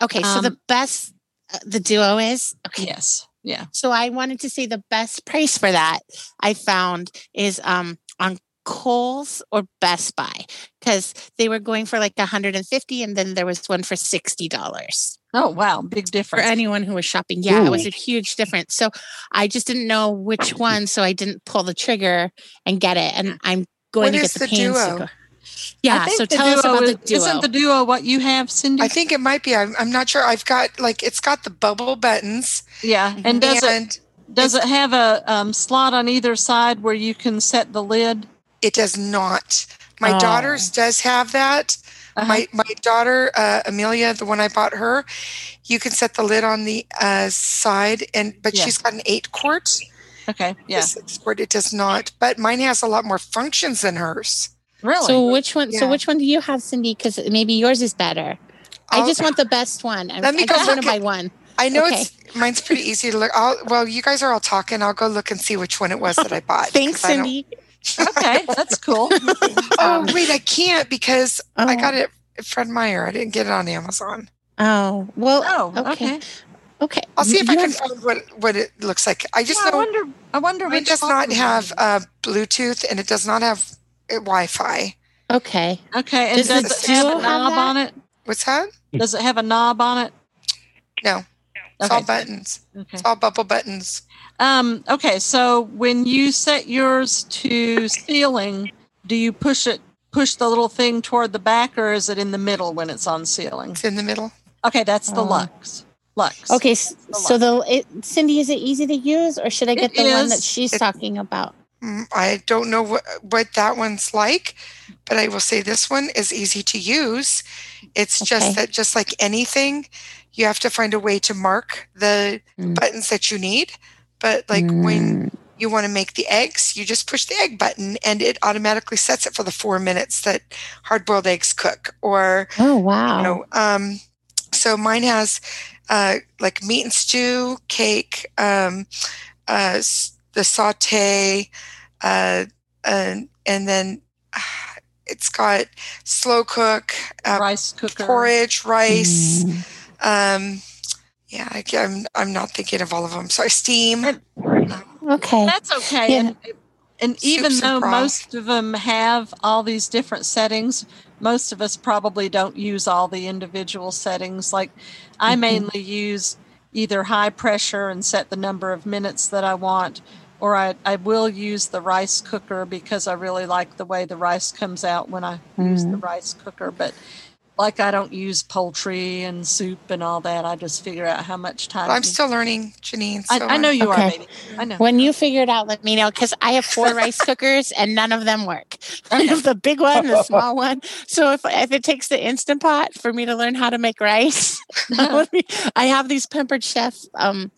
[0.00, 1.12] okay, so the Um, best
[1.52, 2.86] uh, the Duo is okay.
[2.86, 3.26] Yes.
[3.42, 3.66] Yeah.
[3.72, 6.00] So I wanted to say the best price for that
[6.40, 10.44] I found is um on Kohl's or Best Buy
[10.78, 15.48] because they were going for like 150 and then there was one for $60 Oh
[15.50, 16.44] wow, big difference.
[16.44, 17.42] for anyone who was shopping.
[17.42, 18.74] Yeah, it was a huge difference.
[18.74, 18.90] So
[19.32, 22.30] I just didn't know which one, so I didn't pull the trigger
[22.66, 23.12] and get it.
[23.14, 24.58] And I'm going What to get is the, the pans.
[24.84, 25.08] to Duo?
[25.82, 27.18] Go- I Yeah, think so the tell us Duo about is, the Duo.
[27.18, 28.82] Isn't the Duo what you have, Cindy?
[28.82, 29.54] I think it might be.
[29.54, 30.24] I'm, I'm not sure.
[30.24, 33.14] I've got like it's got the bubble buttons, yeah.
[33.24, 34.00] And does it
[34.32, 38.26] does it have a um, slot on either side where you can set the lid?
[38.60, 39.66] it does not.
[40.00, 40.18] My Oh.
[40.18, 41.76] daughter's does have that.
[42.16, 42.26] Uh-huh.
[42.26, 45.04] My my daughter uh, Amelia, the one I bought her,
[45.66, 48.64] you can set the lid on the uh, side, and but Yeah.
[48.64, 49.78] she's got an eight quart.
[50.28, 50.56] okay.
[50.66, 50.80] Yeah.
[50.80, 54.50] The six quart it does not, but mine has a lot more functions than hers.
[54.82, 55.06] Really?
[55.06, 55.72] So which one?
[55.72, 56.94] So which one do you have, Cindy?
[56.94, 58.38] Because maybe yours is better.
[58.90, 60.10] I I'll- just want the best one.
[60.10, 61.30] I, Let me I go just want to buy one.
[61.58, 62.02] I know Okay.
[62.02, 63.32] it's mine's pretty easy to look.
[63.34, 64.82] I'll, well, you guys are all talking.
[64.82, 66.68] I'll go look and see which one it was that I bought.
[66.68, 67.46] Thanks, Cindy.
[68.00, 69.10] okay, that's cool.
[69.80, 71.76] Oh wait, I can't because I Oh.
[71.76, 73.06] got it at Fred Meyer.
[73.06, 74.28] I didn't get it on Amazon.
[74.58, 75.42] Oh well.
[75.46, 76.16] Oh, okay.
[76.16, 76.20] okay.
[76.80, 77.02] Okay.
[77.16, 79.24] I'll see if I can find what what it looks like.
[79.34, 80.02] I just Yeah, I wonder.
[80.34, 83.64] I wonder mine which does not have uh, Bluetooth and it does not have
[84.16, 84.94] Wi-Fi.
[85.30, 85.80] Okay.
[85.94, 87.94] Okay, and Does does, it have a Duo have knob on it?
[88.24, 88.68] What's that?
[88.92, 90.12] Does it have a knob on it?
[91.04, 91.24] No,
[91.80, 91.94] it's Okay.
[91.94, 92.60] all buttons.
[92.76, 92.88] Okay.
[92.92, 94.02] It's all bubble buttons.
[94.40, 98.72] Um, okay, so when you set yours to sealing,
[99.06, 102.30] do you push it push the little thing toward the back or is it in
[102.30, 103.72] the middle when it's on sealing?
[103.72, 104.32] It's in the middle.
[104.64, 105.24] Okay, that's the Oh.
[105.24, 105.84] Lux.
[106.16, 106.50] Lux.
[106.50, 106.74] Okay.
[106.74, 109.96] The So the it, Cindy, is it easy to use, or should I get It
[109.96, 111.54] the one that she's It- talking about?
[111.82, 114.54] Mm, I don't know what what that one's like,
[115.06, 117.42] but I will say this one is easy to use.
[117.94, 118.22] It's Okay.
[118.22, 119.86] just that just like anything,
[120.32, 122.80] you have to find a way to mark the Mm.
[122.80, 123.72] buttons that you need.
[124.20, 125.24] But like when
[125.56, 128.96] you want to make the eggs, you just push the egg button and it automatically
[128.96, 130.42] sets it for the four minutes that
[130.84, 131.94] hard boiled eggs cook.
[132.02, 133.14] Or Oh wow.
[133.18, 134.00] you know, um,
[134.52, 135.40] so mine has
[135.88, 138.86] uh, like meat and stew, cake, um,
[139.48, 139.80] uh,
[140.38, 141.50] the saute,
[142.00, 142.44] uh,
[142.84, 144.00] and and then
[144.32, 144.40] uh,
[145.06, 145.64] it's got
[146.04, 146.92] slow cook,
[147.24, 148.06] uh, rice cooker.
[148.06, 149.44] porridge, rice.
[149.44, 149.56] Mm.
[150.00, 150.62] Um,
[151.28, 153.28] yeah, I, am I'm not thinking of all of them.
[153.28, 154.04] Sorry, steam.
[154.04, 154.22] And-
[155.08, 155.46] Okay.
[155.46, 156.12] That's okay.
[156.12, 156.18] Yeah.
[156.20, 156.36] And
[157.00, 157.90] and even Soups though broth.
[158.02, 160.84] most of them have all these different settings,
[161.20, 164.52] most of us probably don't use all the individual settings.
[164.52, 164.70] Like
[165.18, 165.40] I Mhm.
[165.40, 166.36] mainly use
[166.74, 170.02] either high pressure and set the number of minutes that I want,
[170.40, 174.16] or I, I will use the rice cooker because I really like the way the
[174.16, 176.70] rice comes out when I use the rice cooker.
[176.70, 176.94] But
[177.56, 180.44] like I don't use poultry and soup and all that.
[180.44, 181.90] I just figure out how much time.
[181.90, 183.24] I'm still learning, Janine.
[183.28, 184.28] I, So I know I'm- you are, baby.
[184.56, 184.76] I know.
[184.76, 187.96] When you figure it out, let me know because I have four rice cookers and
[187.96, 188.76] none of them work.
[189.10, 190.82] I have the big one, the small one.
[191.08, 194.00] So if if it takes the instant pot for me to learn how to make
[194.00, 195.28] rice, let
[195.74, 197.50] I have these pampered chef um,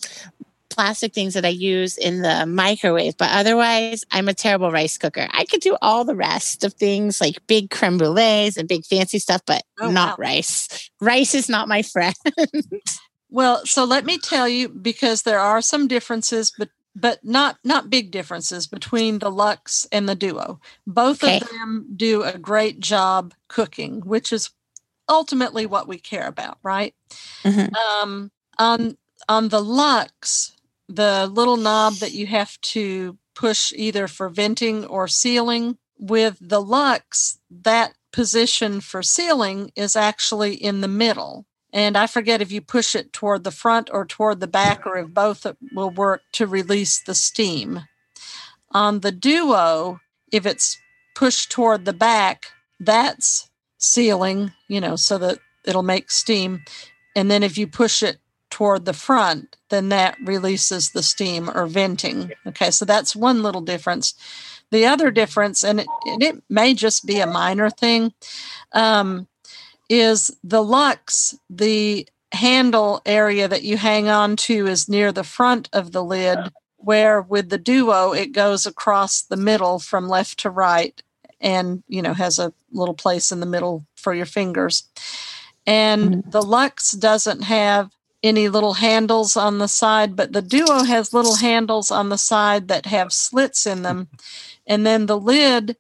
[0.81, 3.15] plastic things that I use in the microwave.
[3.19, 5.29] But otherwise, I'm a terrible rice cooker.
[5.31, 9.19] I could do all the rest of things like big creme brulees and big fancy
[9.19, 10.25] stuff, but Oh, not wow.
[10.25, 10.91] rice.
[10.99, 12.15] Rice is not my friend.
[13.33, 17.89] Well, so let me tell you because there are some differences, but but not not
[17.89, 20.59] big differences between the Lux and the Duo.
[20.85, 21.37] Both Okay.
[21.37, 24.51] of them do a great job cooking, which is
[25.09, 26.93] ultimately what we care about, right?
[27.45, 27.71] Mhm.
[27.77, 28.97] Um, on
[29.29, 30.51] on the Lux,
[30.91, 36.61] the little knob that you have to push either for venting or sealing with the
[36.61, 41.47] Lux, that position for sealing is actually in the middle.
[41.73, 44.99] And I forget if you push it toward the front or toward the back, or
[44.99, 47.83] if both will work to release the steam.
[48.73, 50.01] On the Duo,
[50.33, 50.77] if it's
[51.15, 52.47] pushed toward the back,
[52.81, 53.49] that's
[53.79, 56.65] sealing, you know, so that it'll make steam.
[57.15, 58.19] And then if you push it
[58.51, 62.33] toward the front, then that releases the steam or venting.
[62.47, 64.15] Okay, so that's one little difference.
[64.71, 68.13] The other difference, and it, and it may just be a minor thing,
[68.73, 69.27] um,
[69.89, 75.69] is the Lux, the handle area that you hang on to is near the front
[75.73, 76.39] of the lid,
[76.77, 81.03] where with the Duo, it goes across the middle from left to right
[81.41, 84.89] and, you know, has a little place in the middle for your fingers.
[85.67, 87.91] And the Lux doesn't have
[88.23, 92.69] any little handles on the side, but the Duo has little handles on the side
[92.69, 94.09] that have slits in them.
[94.67, 95.77] And then the lid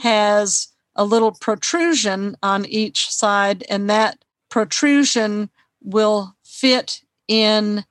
[0.00, 5.50] has a little protrusion on each side, and that protrusion
[5.82, 7.84] will fit in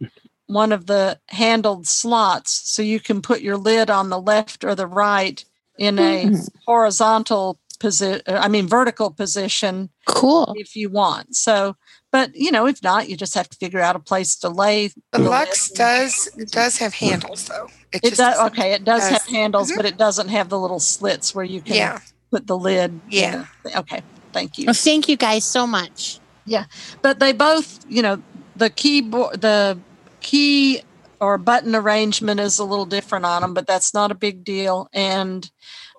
[0.47, 2.51] one of the handled slots.
[2.69, 5.43] So you can put your lid on the left or the right
[5.77, 6.41] in a mm-hmm.
[6.65, 10.53] horizontal position, I mean, vertical position cool.
[10.57, 11.35] if you want.
[11.35, 11.75] So,
[12.13, 14.87] but you know, if not, you just have to figure out a place to lay
[15.11, 15.27] The lid.
[15.29, 17.67] Lux does does have handles though.
[17.91, 18.39] It just does.
[18.51, 19.75] Okay, it does have does- handles, Mhm.
[19.75, 21.99] but it doesn't have the little slits where you can Yeah.
[22.31, 22.91] put the lid.
[22.91, 23.45] in Yeah.
[23.63, 24.01] the- Okay.
[24.31, 24.65] Thank you.
[24.67, 26.19] Well, thank you guys so much.
[26.45, 26.65] Yeah,
[27.01, 28.21] but they both, you know,
[28.55, 29.77] the keyboard, the
[30.21, 30.81] key
[31.19, 34.87] or button arrangement is a little different on them, but that's not a big deal.
[34.93, 35.49] And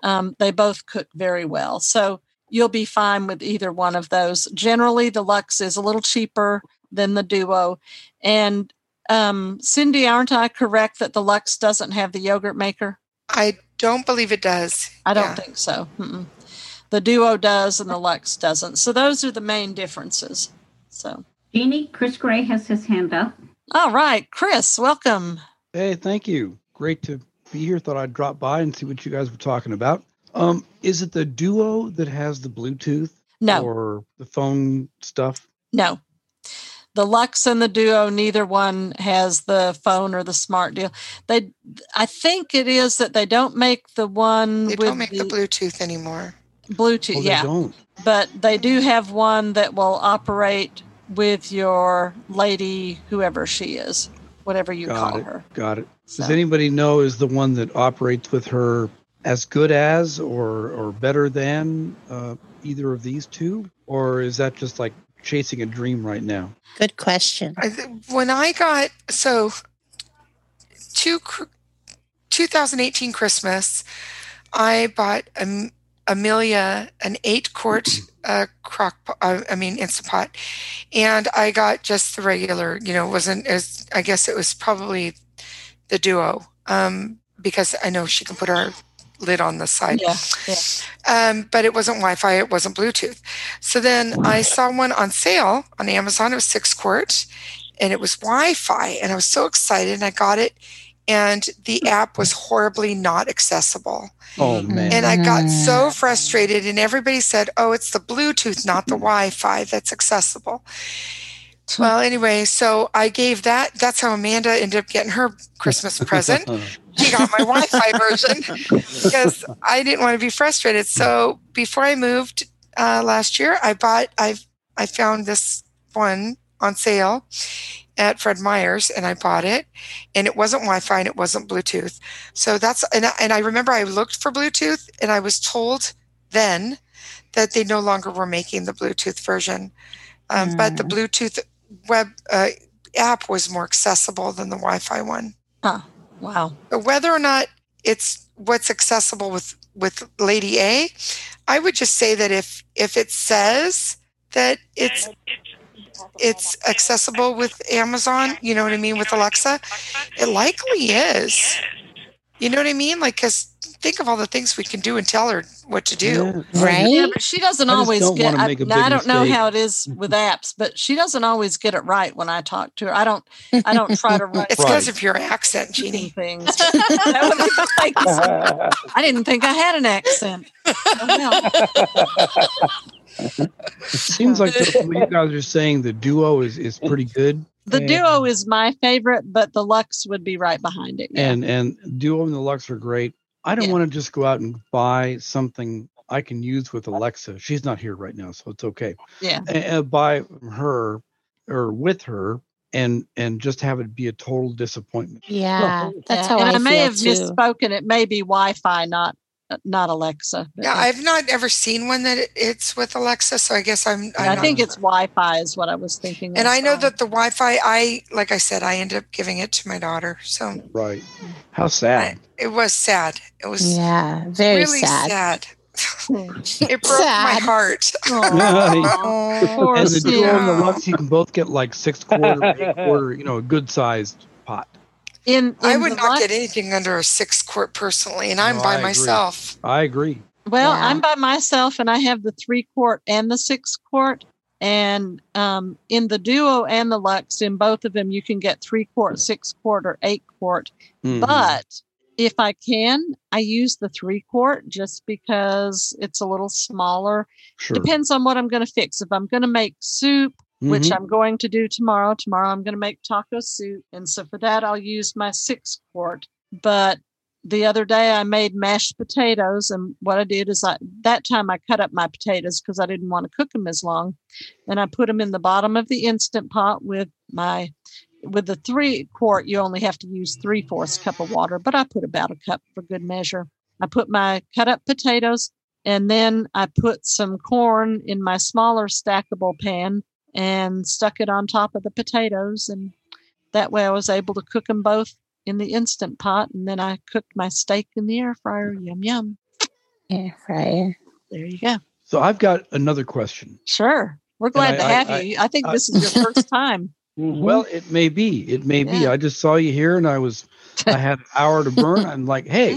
[0.02, 1.80] um, they both cook very well.
[1.80, 4.44] So you'll be fine with either one of those.
[4.54, 7.78] Generally, the Lux is a little cheaper than the Duo.
[8.22, 8.72] And
[9.10, 12.98] um, Cindy, aren't I correct that the Lux doesn't have the yogurt maker?
[13.28, 14.90] I don't believe it does.
[15.04, 15.34] I don't Yeah.
[15.34, 15.88] think so.
[15.98, 16.26] Mm-mm.
[16.90, 18.76] The Duo does and the Lux doesn't.
[18.78, 20.50] So those are the main differences.
[20.88, 23.34] So, Jeannie, Chris Gray has his hand up.
[23.74, 25.40] all right, Chris, welcome.
[25.72, 26.58] Hey, thank you.
[26.74, 27.18] Great to
[27.52, 27.78] be here.
[27.80, 30.04] Thought I'd drop by and see what you guys were talking about.
[30.34, 35.46] Um, is it the Duo that has the Bluetooth No, or the phone stuff?
[35.72, 36.00] no.
[36.94, 40.92] the Lux and the Duo, neither one has the phone or the smart deal.
[41.26, 41.50] They,
[41.96, 45.24] I think it is that they don't make the one They with don't make the
[45.24, 46.34] Bluetooth anymore.
[46.70, 47.16] Bluetooth.
[47.16, 47.74] Oh, they yeah, don't.
[48.04, 50.82] but they do have one that will operate
[51.14, 54.08] with your lady, whoever she is,
[54.44, 55.24] whatever you Got call it.
[55.24, 55.44] her.
[55.52, 55.88] Got it.
[56.06, 58.88] So- Does anybody know is the one that operates with her
[59.24, 64.54] as good as or or better than uh, either of these two, or is that
[64.54, 66.52] just like chasing a dream right now?
[66.78, 67.54] Good question.
[67.56, 69.50] I th- When I got so
[70.92, 71.44] two, cr-
[72.30, 73.84] 2018 Christmas,
[74.52, 75.70] I bought um,
[76.06, 77.88] Amelia an eight quart
[78.24, 80.36] uh, crock, po- uh, I mean instant pot,
[80.92, 82.78] and I got just the regular.
[82.82, 85.14] You know, wasn't as I guess it was probably
[85.88, 88.72] the Duo um, because I know she can put her
[89.24, 90.00] lid on the side.
[90.00, 90.54] Yeah, yeah.
[91.06, 92.38] Um, but it wasn't Wi-Fi.
[92.38, 93.20] It wasn't Bluetooth.
[93.60, 96.32] So then I saw one on sale on Amazon.
[96.32, 97.26] It was six quart,
[97.78, 99.94] and it was Wi-Fi, and I was so excited.
[99.94, 100.54] And I got it,
[101.06, 104.10] and the app was horribly not accessible.
[104.38, 104.74] Oh mm-hmm.
[104.74, 104.92] man.
[104.92, 105.90] And I got so mm-hmm.
[105.90, 109.04] frustrated, and everybody said, "Oh, it's the Bluetooth, not the mm-hmm.
[109.04, 110.64] Wi-Fi, that's accessible."
[111.78, 113.74] Well, anyway, so I gave that.
[113.74, 116.48] That's how Amanda ended up getting her Christmas present.
[116.96, 120.86] She got my Wi-Fi version because I didn't want to be frustrated.
[120.86, 124.08] So before I moved uh, last year, I bought.
[124.18, 124.36] I
[124.76, 127.26] I found this one on sale
[127.96, 129.66] at Fred Meyer's, and I bought it.
[130.14, 132.00] And it wasn't Wi-Fi, and it wasn't Bluetooth.
[132.32, 135.92] So that's and I, and I remember I looked for Bluetooth, and I was told
[136.30, 136.78] then
[137.32, 139.72] that they no longer were making the Bluetooth version.
[140.30, 141.38] Um, But the Bluetooth
[141.88, 142.48] web uh,
[142.96, 145.34] app was more accessible than the Wi-Fi one.
[145.62, 145.80] Huh.
[146.24, 146.52] Wow.
[146.70, 147.46] Whether or not
[147.84, 150.88] it's what's accessible with with Lady A,
[151.48, 153.96] I would just say that if if it says
[154.32, 155.08] that it's
[156.18, 159.60] it's accessible with Amazon, you know what I mean, with Alexa,
[160.18, 161.56] it likely is.
[162.38, 162.98] You know what I mean?
[163.00, 165.96] Like, because think of all the things we can do and tell her what to
[165.96, 166.44] do.
[166.54, 166.86] Right?
[166.88, 168.32] Yeah, but she doesn't I always don't get.
[168.32, 170.34] wanna I, make a now, I don't know how it is with mm-hmm.
[170.34, 172.94] apps, but she doesn't always get it right when I talk to her.
[172.94, 173.24] I don't.
[173.64, 176.10] I don't try to write It's because of your accent, Jeannie.
[176.10, 176.44] things.
[177.04, 178.74] That would- thank you so much.
[178.94, 180.50] I didn't think I had an accent.
[180.66, 182.40] Oh, It
[183.86, 187.44] seems like the, you guys are saying the duo is is pretty good.
[187.66, 191.10] The and, duo is my favorite, but the Lux would be right behind it.
[191.12, 191.30] Yeah.
[191.30, 193.14] and and duo and the Lux are great.
[193.44, 193.72] I don't Yeah.
[193.72, 197.38] want to just go out and buy something I can use with Alexa.
[197.38, 198.94] She's not here right now, so it's okay.
[199.20, 199.38] yeah.
[199.48, 201.00] And, and buy her
[201.48, 202.40] or with her
[202.72, 205.24] and and just have it be a total disappointment.
[205.28, 207.08] Yeah, that's Yeah, how and I, I, may feel have too.
[207.10, 207.70] misspoken.
[207.70, 209.16] It may be Wi-Fi, not
[209.64, 210.48] not Alexa.
[210.56, 210.74] Yeah, yeah.
[210.80, 214.12] I've not ever seen one that it's with Alexa, so I guess I'm.
[214.18, 216.36] I'm I not- think it's Wi-Fi is what I was thinking.
[216.36, 216.80] And I know so.
[216.80, 220.18] that the Wi-Fi, I like I said, I ended up giving it to my daughter.
[220.22, 221.02] So Right.
[221.52, 222.18] How sad.
[222.38, 223.20] it was sad.
[223.42, 225.10] It was Yeah, very really sad.
[225.10, 225.46] sad.
[226.08, 227.42] It broke my Sad.
[227.42, 227.92] heart.
[228.06, 232.74] Poor and the duo and the Lux, you can both get like six quarter, eight
[232.76, 234.68] quarter, you know, a good sized pot.
[235.26, 238.62] In, I would not Lux- get anything under a six quart personally, and I'm No,
[238.62, 238.82] by agree.
[238.84, 239.56] myself.
[239.64, 240.20] I agree.
[240.46, 240.86] Well, Yeah.
[240.88, 244.24] I'm by myself and I have the three quart and the six quart.
[244.60, 248.60] And um, in the Duo and the Lux, in both of them, you can get
[248.60, 250.70] three quart, six quart, or eight quart.
[251.04, 251.20] Mhm.
[251.20, 251.66] But
[252.16, 257.26] if I can, I use the three quart just because it's a little smaller.
[257.58, 257.74] sure.
[257.74, 259.00] Depends on what I'm going to fix.
[259.00, 260.34] If I'm going to make soup,
[260.68, 260.96] which Mhm.
[260.96, 262.14] I'm going to do tomorrow.
[262.14, 263.84] Tomorrow I'm going to make taco soup.
[263.92, 266.26] And so for that, I'll use my six quart.
[266.62, 267.00] But
[267.46, 269.70] the other day I made mashed potatoes.
[269.70, 272.86] And what I did is I, that time I cut up my potatoes because I
[272.86, 274.16] didn't want to cook them as long.
[274.66, 277.72] And I put them in the bottom of the instant pot with my,
[278.22, 281.74] with the three quart, you only have to use three fourths cup of water, but
[281.74, 283.46] I put about a cup for good measure.
[283.80, 285.50] I put my cut up potatoes
[285.84, 290.02] and then I put some corn in my smaller stackable pan
[290.34, 292.68] and stuck it on top of the potatoes.
[292.68, 292.92] And
[293.52, 295.14] that way I was able to cook them both
[295.46, 296.50] in the instant pot.
[296.52, 298.72] And then I cooked my steak in the air fryer.
[298.72, 299.38] Yum, yum.
[300.08, 300.96] Yeah, right.
[301.30, 301.76] There you go.
[302.04, 303.58] So I've got another question.
[303.64, 304.18] Sure.
[304.38, 305.36] We're glad I- to have I- you.
[305.38, 306.94] I think I- this is your first time.
[307.16, 308.40] Well, it may be.
[308.52, 309.06] It may be.
[309.06, 310.48] I just saw you here and I was
[310.84, 312.04] I had an hour to burn.
[312.06, 312.76] I'm like, hey,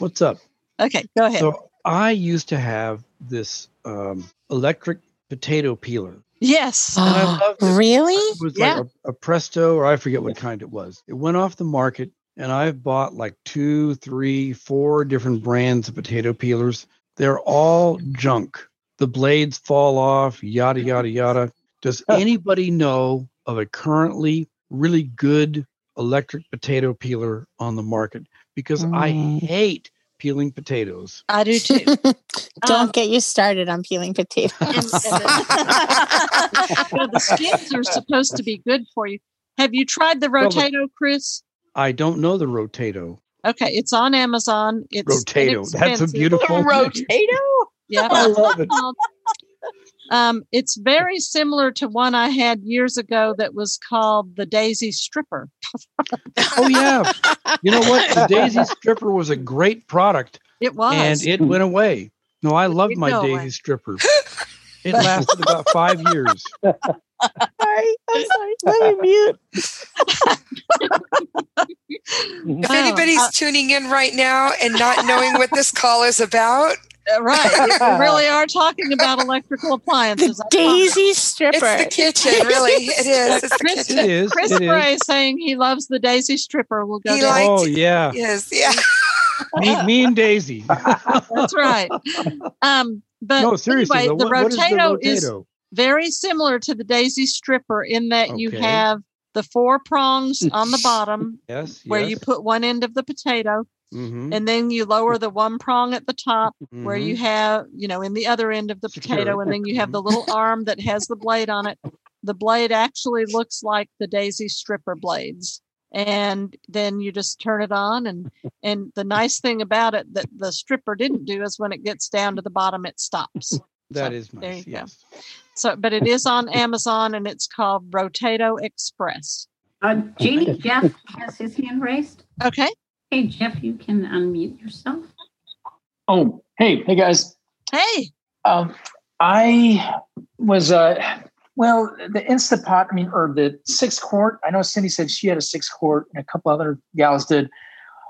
[0.00, 0.38] what's up?
[0.80, 1.38] Okay, go ahead.
[1.38, 4.98] So I used to have this um, electric
[5.30, 6.16] potato peeler.
[6.40, 6.96] Yes.
[6.98, 7.66] And I loved it.
[7.76, 8.14] really?
[8.14, 8.74] It was Yeah.
[8.78, 11.02] like a, a Presto, or I forget what kind it was.
[11.06, 15.94] It went off the market, and I've bought like two, three, four different brands of
[15.94, 16.86] potato peelers.
[17.16, 18.58] They're all junk.
[18.98, 21.52] The blades fall off, yada, yada, yada.
[21.82, 25.66] Does anybody know of a currently really good
[25.98, 29.40] electric potato peeler on the market because I Mm.
[29.42, 31.22] hate peeling potatoes.
[31.28, 31.84] I do too.
[32.66, 34.52] Don't Um, get you started on peeling potatoes.
[34.60, 39.18] and- and the, you know, the skins are supposed to be good for you.
[39.58, 41.42] Have you tried the Well, Rotato, Chris?
[41.74, 43.18] I don't know the Rotato.
[43.46, 44.84] Okay, it's on Amazon.
[44.90, 45.70] It's Rotato.
[45.70, 46.64] That's a beautiful name.
[46.66, 47.66] Rotato?
[47.88, 48.68] Yeah, I love it.
[50.10, 54.92] Um, it's very similar to one I had years ago that was called the Daisy
[54.92, 55.48] Stripper.
[56.56, 57.10] Oh yeah.
[57.62, 58.14] You know what?
[58.14, 60.94] The Daisy Stripper was a great product It was.
[60.94, 62.10] and it went away.
[62.42, 63.50] No, I loved my Daisy away.
[63.50, 63.96] Stripper.
[64.84, 66.44] It lasted about five years.
[66.62, 68.54] sorry, I'm sorry.
[68.64, 69.40] Let me mute.
[72.48, 76.76] If anybody's uh, tuning in right now and not knowing what this call is about,
[76.76, 77.68] Uh, right.
[77.80, 80.36] we really are talking about electrical appliances.
[80.36, 81.58] The Daisy stripper.
[81.62, 82.46] it's the kitchen.
[82.46, 83.42] Really, it is.
[83.44, 84.10] It's the Chris, It kitchen.
[84.10, 84.30] is.
[84.30, 84.68] Chris it is.
[84.68, 86.84] Bray saying he loves the Daisy Stripper.
[86.86, 87.30] We'll go He down.
[87.30, 88.12] liked- Oh yeah.
[88.14, 88.72] Yes, yeah.
[89.56, 90.64] Me, me and Daisy.
[90.68, 91.90] That's right.
[92.62, 93.98] Um, but no, seriously.
[93.98, 95.30] anyway, though, the what- what is Rotato is
[95.72, 99.00] very similar to the Daisy Stripper in that you have
[99.34, 101.82] the four prongs on the bottom Yes.
[101.86, 105.58] where you put one end of the potato Mhm, and then you lower the one
[105.58, 107.04] prong at the top where mhm.
[107.06, 109.44] you have, you know, in the other end of the Secure potato, it.
[109.44, 111.78] and then you have the little arm that has the blade on it.
[112.22, 115.62] The blade actually looks like the Daisy stripper blades.
[115.92, 118.28] And then you just turn it on and
[118.62, 122.08] and the nice thing about it that the stripper didn't do is when it gets
[122.08, 123.58] down to the bottom it stops.
[123.92, 124.66] That So, is there nice.
[124.66, 124.84] you go.
[125.54, 129.46] So but it is on Amazon and it's called Rotato Express.
[129.80, 132.24] Uh, Jeannie, Jeff has his hand raised.
[132.44, 132.68] Okay.
[133.10, 135.04] Hey, Jeff, you can unmute yourself.
[136.08, 137.36] Oh, hey, hey guys.
[137.70, 138.10] Hey.
[138.44, 138.74] Um,
[139.20, 140.00] I
[140.38, 141.00] was uh,
[141.56, 142.88] well, the Instapot.
[142.90, 144.38] I mean, or the six quart.
[144.44, 147.48] I know Cindy said she had a six quart, and a couple other gals did.